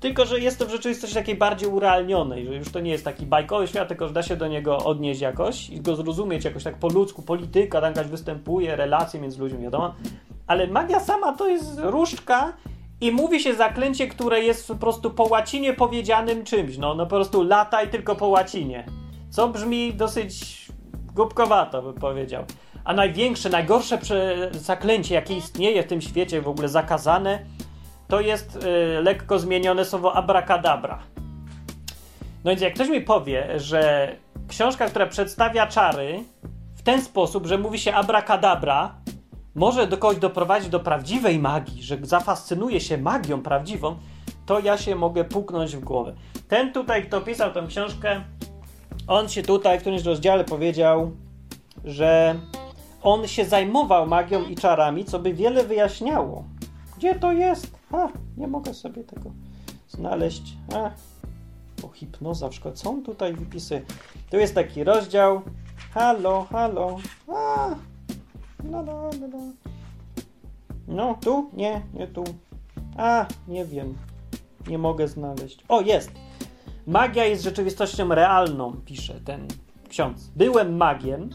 [0.00, 3.26] tylko, że jest to w rzeczywistości takiej bardziej urealnionej, że już to nie jest taki
[3.26, 6.78] bajkowy świat, tylko że da się do niego odnieść jakoś i go zrozumieć jakoś tak
[6.78, 9.94] po ludzku, polityka, tam jakaś występuje, relacje między ludźmi, wiadomo.
[10.46, 12.52] Ale magia sama to jest różdżka
[13.04, 16.78] i mówi się zaklęcie, które jest po prostu po łacinie powiedzianym czymś.
[16.78, 18.86] No, no po prostu lataj tylko po łacinie.
[19.30, 20.66] Co brzmi dosyć
[21.14, 22.44] głupkowato, bym powiedział.
[22.84, 23.98] A największe, najgorsze
[24.52, 27.46] zaklęcie, jakie istnieje w tym świecie, w ogóle zakazane,
[28.08, 31.02] to jest y, lekko zmienione słowo abracadabra.
[32.44, 34.12] No więc jak ktoś mi powie, że
[34.48, 36.24] książka, która przedstawia czary
[36.74, 38.94] w ten sposób, że mówi się abracadabra,
[39.54, 43.96] może do kogoś doprowadzić do prawdziwej magii, że zafascynuje się magią prawdziwą,
[44.46, 46.14] to ja się mogę puknąć w głowę.
[46.48, 48.24] Ten tutaj, kto pisał tę książkę,
[49.06, 51.10] on się tutaj w którymś rozdziale powiedział,
[51.84, 52.34] że
[53.02, 56.44] on się zajmował magią i czarami, co by wiele wyjaśniało.
[56.96, 57.70] Gdzie to jest?
[57.92, 59.30] A, nie mogę sobie tego
[59.88, 60.56] znaleźć.
[60.74, 60.90] A,
[61.82, 62.74] bo hipnoza w szkole.
[62.74, 63.82] Co on tutaj wypisuje?
[64.30, 65.42] Tu jest taki rozdział.
[65.94, 66.96] Halo, halo.
[67.28, 67.68] A,
[68.70, 69.52] la, la, la, la.
[70.88, 71.50] No, tu?
[71.52, 72.24] Nie, nie tu.
[72.96, 73.94] A, nie wiem.
[74.66, 75.64] Nie mogę znaleźć.
[75.68, 76.10] O, jest!
[76.86, 79.48] Magia jest rzeczywistością realną, pisze ten
[79.88, 80.30] ksiądz.
[80.36, 81.30] Byłem magiem,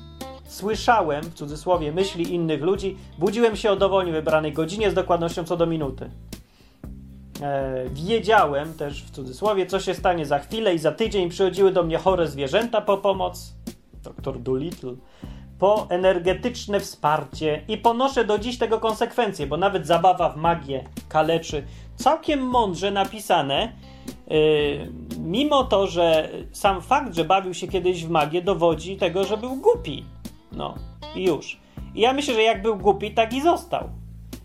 [0.48, 5.58] słyszałem, w cudzysłowie, myśli innych ludzi, budziłem się o dowolnie wybranej godzinie z dokładnością co
[5.58, 6.10] do minuty.
[7.42, 11.84] E, wiedziałem też, w cudzysłowie, co się stanie za chwilę i za tydzień przychodziły do
[11.84, 13.54] mnie chore zwierzęta po pomoc.
[14.04, 14.96] Doktor Doolittle
[15.60, 21.64] po energetyczne wsparcie i ponoszę do dziś tego konsekwencje, bo nawet zabawa w magię kaleczy.
[21.96, 23.74] Całkiem mądrze napisane,
[24.28, 24.38] yy,
[25.20, 29.56] mimo to, że sam fakt, że bawił się kiedyś w magię, dowodzi tego, że był
[29.56, 30.06] głupi.
[30.52, 30.76] No
[31.16, 31.60] i już.
[31.96, 33.90] I ja myślę, że jak był głupi, tak i został.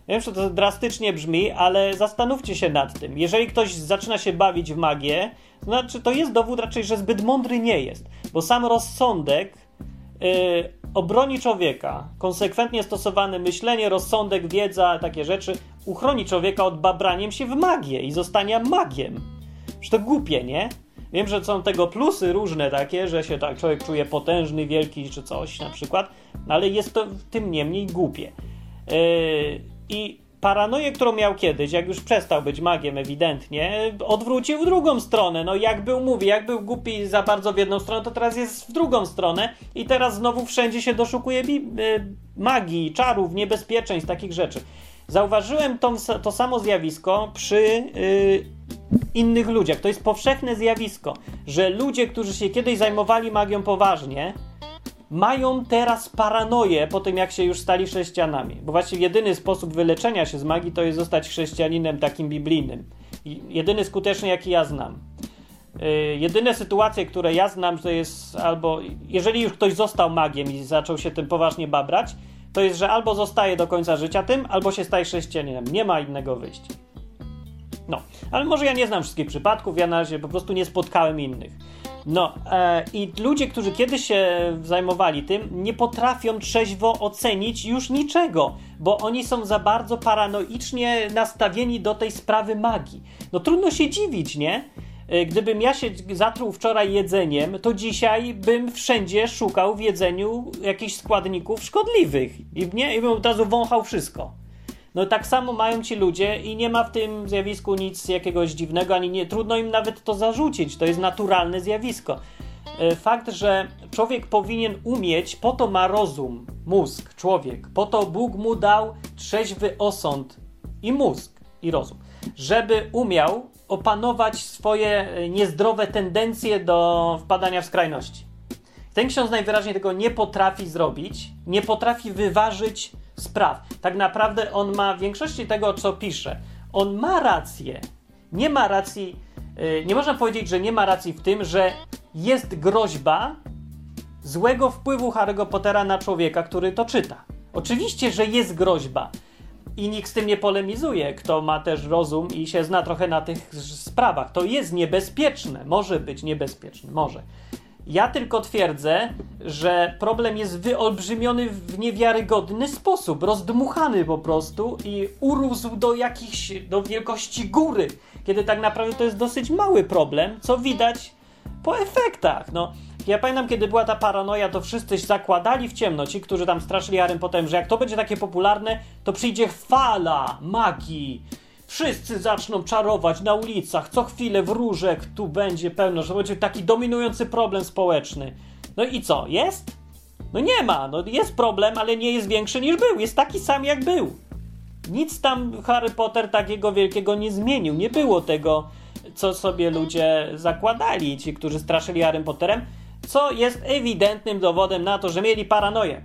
[0.08, 3.18] Wiem, że to drastycznie brzmi, ale zastanówcie się nad tym.
[3.18, 7.22] Jeżeli ktoś zaczyna się bawić w magię, to znaczy to jest dowód raczej, że zbyt
[7.22, 9.58] mądry nie jest, bo sam rozsądek
[10.20, 12.08] yy, obroni człowieka.
[12.18, 15.52] Konsekwentnie stosowane myślenie, rozsądek, wiedza, takie rzeczy
[15.84, 19.20] uchroni człowieka od babraniem się w magię i zostania magiem.
[19.80, 20.68] Że to głupie, nie?
[21.12, 25.22] Wiem, że są tego plusy różne takie, że się tak człowiek czuje potężny, wielki czy
[25.22, 26.08] coś na przykład,
[26.48, 28.32] ale jest to tym niemniej głupie.
[28.90, 35.00] Yy, I paranoję, którą miał kiedyś, jak już przestał być magiem ewidentnie, odwrócił w drugą
[35.00, 35.44] stronę.
[35.44, 38.68] No jak był, mówi, jak był głupi za bardzo w jedną stronę, to teraz jest
[38.68, 44.60] w drugą stronę i teraz znowu wszędzie się doszukuje y, magii, czarów, niebezpieczeństw, takich rzeczy.
[45.08, 47.60] Zauważyłem to, to samo zjawisko przy
[47.94, 48.44] yy,
[49.14, 49.80] innych ludziach.
[49.80, 51.14] To jest powszechne zjawisko,
[51.46, 54.34] że ludzie, którzy się kiedyś zajmowali magią poważnie,
[55.10, 58.54] mają teraz paranoję po tym, jak się już stali chrześcijanami.
[58.62, 62.90] Bo właściwie jedyny sposób wyleczenia się z magii to jest zostać chrześcijaninem takim biblijnym.
[63.48, 64.98] Jedyny skuteczny, jaki ja znam.
[65.80, 70.62] Yy, jedyne sytuacje, które ja znam, to jest albo, jeżeli już ktoś został magiem i
[70.62, 72.16] zaczął się tym poważnie babrać,
[72.52, 75.64] to jest, że albo zostaje do końca życia tym, albo się staje chrześcijaninem.
[75.64, 76.74] Nie ma innego wyjścia.
[77.88, 81.20] No, ale może ja nie znam wszystkich przypadków, ja na razie po prostu nie spotkałem
[81.20, 81.52] innych.
[82.06, 88.56] No e, i ludzie, którzy kiedyś się zajmowali tym, nie potrafią trzeźwo ocenić już niczego,
[88.80, 93.02] bo oni są za bardzo paranoicznie nastawieni do tej sprawy magii.
[93.32, 94.64] No trudno się dziwić, nie?
[95.08, 100.94] E, gdybym ja się zatruł wczoraj jedzeniem, to dzisiaj bym wszędzie szukał w jedzeniu jakichś
[100.94, 104.43] składników szkodliwych i, nie, i bym od razu wąchał wszystko.
[104.94, 108.94] No tak samo mają ci ludzie i nie ma w tym zjawisku nic jakiegoś dziwnego,
[108.94, 110.76] ani nie, trudno im nawet to zarzucić.
[110.76, 112.20] To jest naturalne zjawisko.
[112.78, 118.34] E, fakt, że człowiek powinien umieć, po to ma rozum, mózg, człowiek, po to Bóg
[118.34, 120.36] mu dał trzeźwy osąd
[120.82, 121.98] i mózg, i rozum,
[122.36, 128.24] żeby umiał opanować swoje e, niezdrowe tendencje do wpadania w skrajności.
[128.94, 133.60] Ten ksiądz najwyraźniej tego nie potrafi zrobić, nie potrafi wyważyć spraw.
[133.80, 136.40] Tak naprawdę on ma w większości tego, co pisze,
[136.72, 137.80] on ma rację.
[138.32, 139.16] Nie ma racji,
[139.56, 141.72] yy, nie można powiedzieć, że nie ma racji w tym, że
[142.14, 143.36] jest groźba
[144.22, 147.24] złego wpływu Harry'ego Pottera na człowieka, który to czyta.
[147.52, 149.10] Oczywiście, że jest groźba.
[149.76, 153.20] I nikt z tym nie polemizuje, kto ma też rozum i się zna trochę na
[153.20, 154.32] tych sprawach.
[154.32, 157.22] To jest niebezpieczne, może być niebezpieczne, może.
[157.86, 159.08] Ja tylko twierdzę,
[159.40, 166.82] że problem jest wyolbrzymiony w niewiarygodny sposób, rozdmuchany po prostu i urósł do jakichś, do
[166.82, 167.88] wielkości góry,
[168.24, 171.14] kiedy tak naprawdę to jest dosyć mały problem, co widać
[171.62, 172.52] po efektach.
[172.52, 172.72] No,
[173.06, 176.98] ja pamiętam, kiedy była ta paranoja, to wszyscy zakładali w ciemno, ci, którzy tam straszyli
[176.98, 181.22] Harrym potem, że jak to będzie takie popularne, to przyjdzie fala magii,
[181.74, 187.26] Wszyscy zaczną czarować na ulicach, co chwilę wróżek tu będzie pełno, że będzie taki dominujący
[187.26, 188.34] problem społeczny.
[188.76, 189.76] No i co, jest?
[190.32, 193.64] No nie ma, no jest problem, ale nie jest większy niż był, jest taki sam
[193.64, 194.12] jak był.
[194.90, 198.68] Nic tam Harry Potter takiego wielkiego nie zmienił, nie było tego,
[199.14, 202.66] co sobie ludzie zakładali, ci, którzy straszyli Harry Potterem,
[203.08, 206.02] co jest ewidentnym dowodem na to, że mieli paranoję,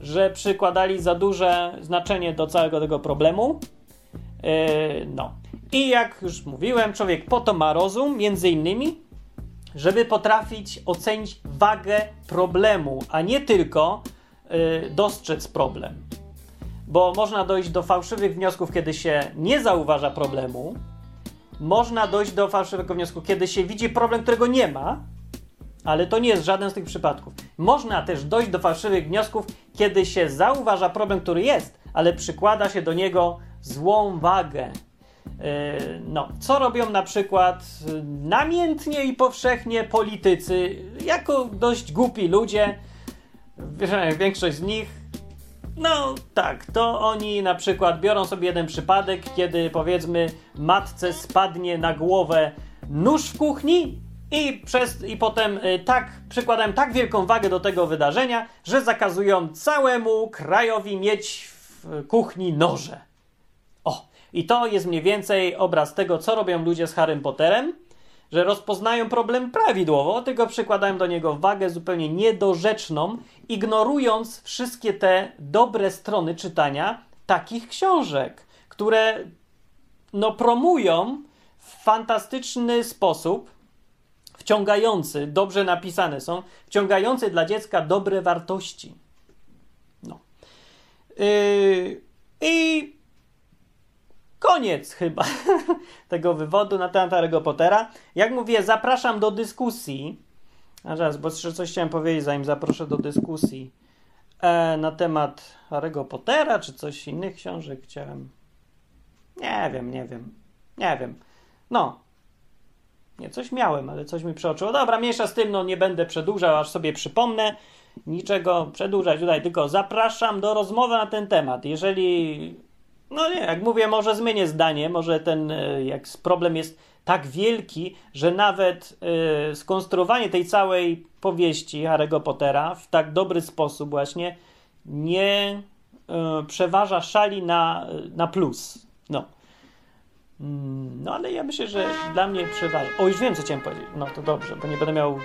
[0.00, 3.60] że przykładali za duże znaczenie do całego tego problemu,
[5.06, 5.34] no.
[5.72, 9.00] I jak już mówiłem, człowiek po to ma rozum, między innymi,
[9.74, 14.02] żeby potrafić ocenić wagę problemu, a nie tylko
[14.50, 15.94] yy, dostrzec problem.
[16.86, 20.74] Bo można dojść do fałszywych wniosków, kiedy się nie zauważa problemu.
[21.60, 25.00] Można dojść do fałszywego wniosku, kiedy się widzi problem, którego nie ma,
[25.84, 27.34] ale to nie jest żaden z tych przypadków.
[27.58, 32.82] Można też dojść do fałszywych wniosków, kiedy się zauważa problem, który jest, ale przykłada się
[32.82, 34.70] do niego złą wagę.
[36.06, 37.64] no, co robią na przykład
[38.22, 42.78] namiętnie i powszechnie politycy, jako dość głupi ludzie,
[44.18, 45.02] większość z nich,
[45.76, 51.94] no tak, to oni na przykład biorą sobie jeden przypadek, kiedy powiedzmy matce spadnie na
[51.94, 52.52] głowę
[52.90, 57.86] nóż w kuchni i, przez, i potem y, tak przykładają tak wielką wagę do tego
[57.86, 63.11] wydarzenia, że zakazują całemu krajowi mieć w kuchni noże.
[64.32, 67.72] I to jest mniej więcej obraz tego, co robią ludzie z Harrym Potterem,
[68.32, 73.18] że rozpoznają problem prawidłowo, tylko przykładają do niego wagę zupełnie niedorzeczną,
[73.48, 79.24] ignorując wszystkie te dobre strony czytania takich książek, które
[80.12, 81.22] no, promują
[81.58, 83.50] w fantastyczny sposób,
[84.38, 88.94] wciągający, dobrze napisane są, wciągający dla dziecka dobre wartości.
[90.02, 90.20] No.
[91.18, 92.00] Yy,
[92.40, 93.01] I
[94.42, 95.24] koniec chyba
[96.08, 97.90] tego wywodu na temat Harry'ego Pottera.
[98.14, 100.22] Jak mówię, zapraszam do dyskusji.
[100.84, 103.72] A zaraz, bo jeszcze coś chciałem powiedzieć, zanim zaproszę do dyskusji
[104.40, 108.28] e, na temat Harry'ego Pottera, czy coś innych książek chciałem.
[109.36, 110.34] Nie wiem, nie wiem.
[110.78, 111.14] Nie wiem.
[111.70, 112.00] No.
[113.18, 114.72] Nie, coś miałem, ale coś mi przeoczyło.
[114.72, 117.56] Dobra, mniejsza z tym, no nie będę przedłużał, aż sobie przypomnę.
[118.06, 121.64] Niczego przedłużać tutaj, tylko zapraszam do rozmowy na ten temat.
[121.64, 122.56] Jeżeli
[123.12, 127.96] no nie, jak mówię, może zmienię zdanie, może ten e, jak problem jest tak wielki,
[128.14, 128.98] że nawet
[129.52, 134.36] y, skonstruowanie tej całej powieści Harry'ego Pottera w tak dobry sposób właśnie
[134.86, 135.62] nie
[136.40, 137.86] y, przeważa szali na,
[138.16, 138.86] na plus.
[139.10, 139.24] No.
[140.40, 142.90] Mm, no ale ja myślę, że dla mnie przeważa.
[142.98, 143.86] O, już wiem, co chciałem powiedzieć.
[143.96, 145.18] No to dobrze, bo nie będę miał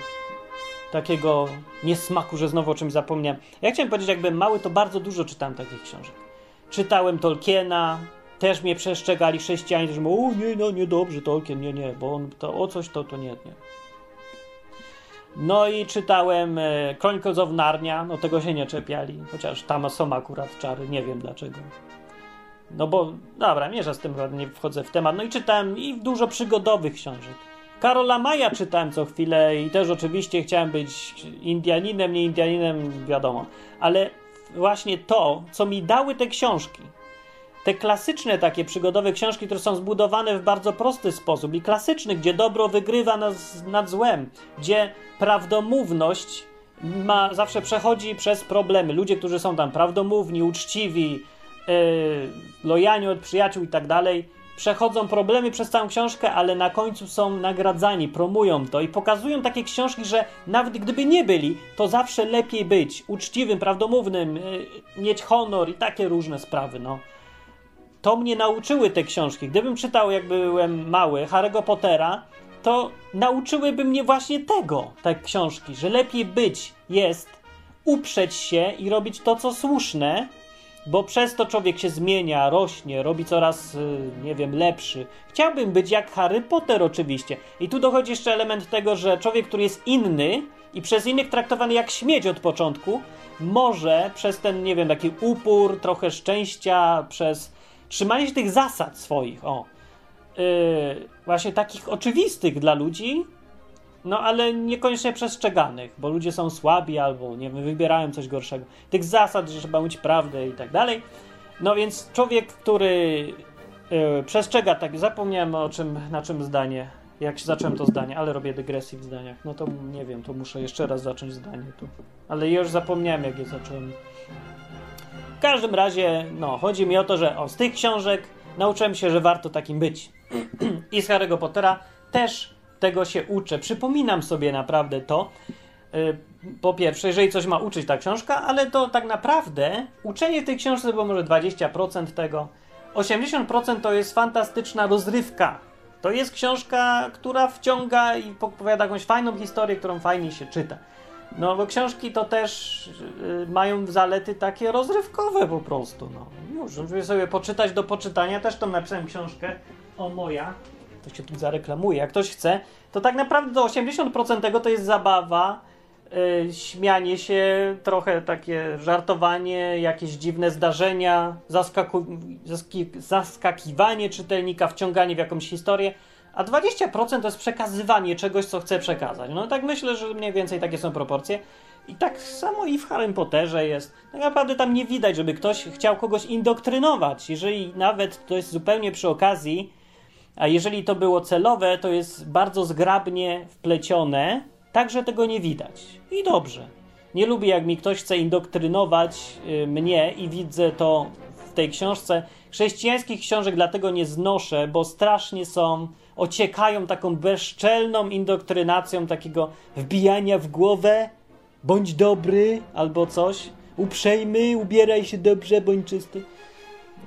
[0.92, 1.48] takiego
[1.84, 3.40] niesmaku, że znowu o czymś zapomniałem.
[3.62, 6.27] Ja chciałem powiedzieć, jakbym mały, to bardzo dużo czytałem takich książek.
[6.70, 7.98] Czytałem Tolkiena,
[8.38, 12.54] też mnie przestrzegali chrześcijanie, że mówią, nie, no niedobrze Tolkien, nie, nie, bo on to,
[12.54, 13.52] o coś to, to nie, nie.
[15.36, 20.12] No i czytałem e, Chronicles of Narnia, no tego się nie czepiali, chociaż tam są
[20.12, 21.58] akurat czary, nie wiem dlaczego.
[22.70, 25.16] No bo, dobra, mierza z tym, nie wchodzę w temat.
[25.16, 27.34] No i czytałem i dużo przygodowych książek.
[27.80, 33.46] Karola Maja czytałem co chwilę i też oczywiście chciałem być Indianinem, nie Indianinem, wiadomo.
[33.80, 34.10] Ale
[34.54, 36.82] właśnie to, co mi dały te książki.
[37.64, 42.34] Te klasyczne takie przygodowe książki, które są zbudowane w bardzo prosty sposób i klasyczny, gdzie
[42.34, 43.34] dobro wygrywa nad,
[43.66, 46.44] nad złem, gdzie prawdomówność
[46.82, 48.92] ma, zawsze przechodzi przez problemy.
[48.92, 51.10] Ludzie, którzy są tam prawdomówni, uczciwi,
[51.68, 51.74] yy,
[52.64, 54.28] lojalni od przyjaciół i tak dalej,
[54.58, 59.64] przechodzą problemy przez całą książkę, ale na końcu są nagradzani, promują to i pokazują takie
[59.64, 65.68] książki, że nawet gdyby nie byli, to zawsze lepiej być uczciwym, prawdomównym, yy, mieć honor
[65.68, 66.98] i takie różne sprawy, no.
[68.02, 69.48] To mnie nauczyły te książki.
[69.48, 72.22] Gdybym czytał, jak byłem mały, Harry'ego Pottera,
[72.62, 77.28] to nauczyłyby mnie właśnie tego, te książki, że lepiej być jest
[77.84, 80.28] uprzeć się i robić to, co słuszne,
[80.90, 85.06] bo przez to człowiek się zmienia, rośnie, robi coraz, y, nie wiem, lepszy.
[85.28, 87.36] Chciałbym być jak Harry Potter oczywiście.
[87.60, 90.42] I tu dochodzi jeszcze element tego, że człowiek, który jest inny
[90.74, 93.00] i przez innych traktowany jak śmieć od początku,
[93.40, 97.52] może przez ten, nie wiem, taki upór, trochę szczęścia, przez
[97.88, 99.64] trzymanie się tych zasad swoich, o,
[100.38, 100.44] yy,
[101.26, 103.24] właśnie takich oczywistych dla ludzi,
[104.04, 108.64] no ale niekoniecznie przestrzeganych, bo ludzie są słabi albo nie wiem, wybierają coś gorszego.
[108.90, 111.02] Tych zasad, że trzeba mówić prawdę i tak dalej.
[111.60, 113.26] No więc człowiek, który
[113.90, 116.90] yy, przestrzega, tak zapomniałem o czym, na czym zdanie,
[117.20, 119.36] jak zacząłem to zdanie, ale robię dygresję w zdaniach.
[119.44, 121.88] No to nie wiem, to muszę jeszcze raz zacząć zdanie tu.
[122.28, 123.92] Ale już zapomniałem, jak je zacząłem.
[125.38, 128.22] W każdym razie, no, chodzi mi o to, że o, z tych książek
[128.58, 130.12] nauczyłem się, że warto takim być.
[130.92, 131.78] I z Harry'ego Pottera
[132.12, 133.58] też tego się uczę.
[133.58, 135.30] Przypominam sobie naprawdę to.
[135.94, 136.16] Y,
[136.60, 140.88] po pierwsze, jeżeli coś ma uczyć ta książka, ale to tak naprawdę uczenie tej książki
[140.92, 142.48] było może 20% tego.
[142.94, 145.58] 80% to jest fantastyczna rozrywka.
[146.02, 150.78] To jest książka, która wciąga i opowiada jakąś fajną historię, którą fajnie się czyta.
[151.38, 152.86] No, bo książki to też
[153.20, 156.10] y, mają zalety takie rozrywkowe po prostu.
[156.14, 156.26] No.
[156.62, 159.56] Już, żeby sobie poczytać do poczytania, też tam napisałem książkę
[159.98, 160.54] o moja.
[161.08, 161.98] To się tu zareklamuje.
[161.98, 162.60] Jak ktoś chce,
[162.92, 165.60] to tak naprawdę do 80% tego to jest zabawa,
[166.46, 172.18] y, śmianie się, trochę takie żartowanie, jakieś dziwne zdarzenia, zaskaku-
[172.98, 175.94] zaskakiwanie czytelnika, wciąganie w jakąś historię
[176.38, 179.30] a 20% to jest przekazywanie czegoś, co chce przekazać.
[179.34, 181.38] No tak myślę, że mniej więcej takie są proporcje.
[181.88, 183.92] I tak samo i w Harry Potterze jest.
[184.12, 187.30] Tak naprawdę tam nie widać, żeby ktoś chciał kogoś indoktrynować.
[187.30, 189.72] Jeżeli nawet to jest zupełnie przy okazji,
[190.38, 195.86] A jeżeli to było celowe, to jest bardzo zgrabnie wplecione, tak że tego nie widać.
[196.10, 196.68] I dobrze.
[197.14, 201.06] Nie lubię, jak mi ktoś chce indoktrynować y, mnie i widzę to
[201.46, 202.22] w tej książce.
[202.50, 210.48] Chrześcijańskich książek dlatego nie znoszę, bo strasznie są, ociekają taką bezczelną indoktrynacją, takiego wbijania w
[210.48, 211.10] głowę,
[211.64, 216.24] bądź dobry albo coś, uprzejmy, ubieraj się dobrze, bądź czysty.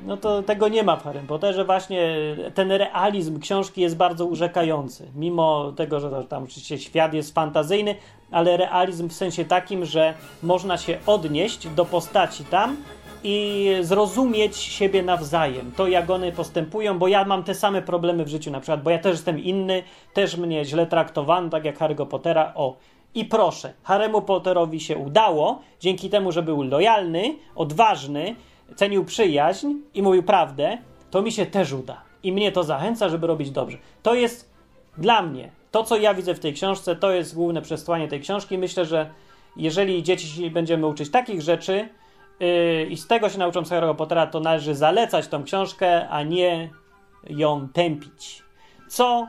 [0.05, 1.65] No to tego nie ma w Harry Potterze.
[1.65, 2.15] Właśnie
[2.53, 5.07] ten realizm książki jest bardzo urzekający.
[5.15, 7.95] Mimo tego, że tam oczywiście świat jest fantazyjny,
[8.31, 12.77] ale realizm w sensie takim, że można się odnieść do postaci tam
[13.23, 15.71] i zrozumieć siebie nawzajem.
[15.77, 18.89] To jak one postępują, bo ja mam te same problemy w życiu na przykład, bo
[18.89, 19.83] ja też jestem inny,
[20.13, 22.51] też mnie źle traktowano, tak jak Harry'ego Pottera.
[22.55, 22.75] O,
[23.15, 28.35] i proszę, Harry'emu Potterowi się udało, dzięki temu, że był lojalny, odważny,
[28.75, 30.77] cenił przyjaźń i mówił prawdę,
[31.11, 32.01] to mi się też uda.
[32.23, 33.77] I mnie to zachęca, żeby robić dobrze.
[34.03, 34.51] To jest
[34.97, 38.57] dla mnie, to co ja widzę w tej książce, to jest główne przesłanie tej książki.
[38.57, 39.09] Myślę, że
[39.57, 41.89] jeżeli dzieci będziemy uczyć takich rzeczy
[42.39, 46.69] yy, i z tego się nauczą z Harry'ego to należy zalecać tą książkę, a nie
[47.29, 48.43] ją tępić.
[48.87, 49.27] Co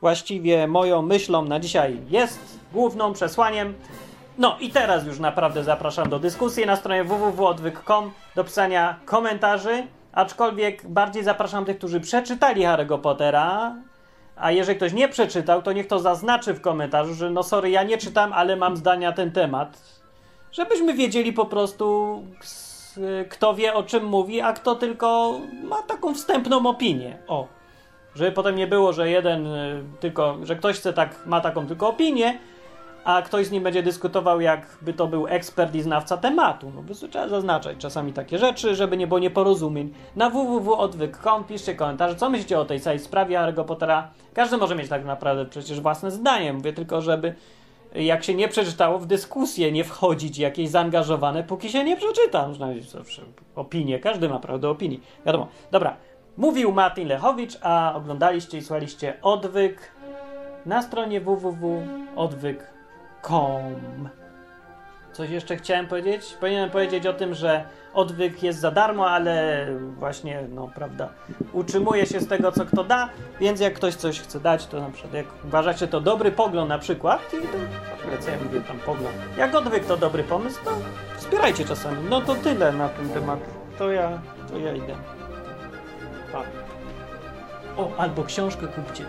[0.00, 3.74] właściwie moją myślą na dzisiaj jest główną przesłaniem.
[4.38, 10.88] No i teraz już naprawdę zapraszam do dyskusji na stronie www.odwyk.com do pisania komentarzy, aczkolwiek
[10.88, 13.74] bardziej zapraszam tych, którzy przeczytali Harry'ego Pottera,
[14.36, 17.82] a jeżeli ktoś nie przeczytał, to niech to zaznaczy w komentarzu, że no sorry, ja
[17.82, 19.82] nie czytam, ale mam zdania na ten temat,
[20.52, 22.22] żebyśmy wiedzieli po prostu
[23.28, 27.18] kto wie o czym mówi, a kto tylko ma taką wstępną opinię.
[27.28, 27.46] O.
[28.14, 31.88] Żeby potem nie było, że jeden y, tylko, że ktoś chce tak, ma taką tylko
[31.88, 32.38] opinię,
[33.06, 36.66] a ktoś z nim będzie dyskutował, jakby to był ekspert i znawca tematu.
[36.74, 39.92] No, po prostu trzeba zaznaczać czasami takie rzeczy, żeby nie było nieporozumień.
[40.16, 44.10] Na www.odwyk.com piszcie komentarze, co myślicie o tej całej sprawie Harry'ego Pottera.
[44.34, 46.52] Każdy może mieć tak naprawdę przecież własne zdanie.
[46.52, 47.34] Mówię tylko, żeby
[47.94, 52.48] jak się nie przeczytało, w dyskusję nie wchodzić jakieś zaangażowane, póki się nie przeczyta.
[52.48, 53.22] Można mieć zawsze
[53.56, 55.00] opinię, każdy ma prawo do opinii.
[55.26, 55.48] Wiadomo.
[55.70, 55.96] Dobra,
[56.36, 59.92] mówił Martin Lechowicz, a oglądaliście i słuchaliście Odwyk
[60.66, 62.75] na stronie www.odwyk.com
[65.12, 66.36] Coś jeszcze chciałem powiedzieć?
[66.40, 67.64] Powinienem powiedzieć o tym, że
[67.94, 69.66] odwyk jest za darmo, ale
[69.98, 71.08] właśnie, no prawda,
[71.52, 73.08] utrzymuje się z tego, co kto da,
[73.40, 76.78] więc jak ktoś coś chce dać, to na przykład jak uważacie to dobry pogląd na
[76.78, 80.70] przykład, i to, co ja mówię tam pogląd, jak odwyk to dobry pomysł, to
[81.16, 81.96] wspierajcie czasami.
[82.10, 83.40] No to tyle na ten temat.
[83.78, 84.20] To ja,
[84.50, 84.94] to ja idę.
[86.32, 86.42] Pa.
[87.76, 89.04] O, albo książkę kupcie.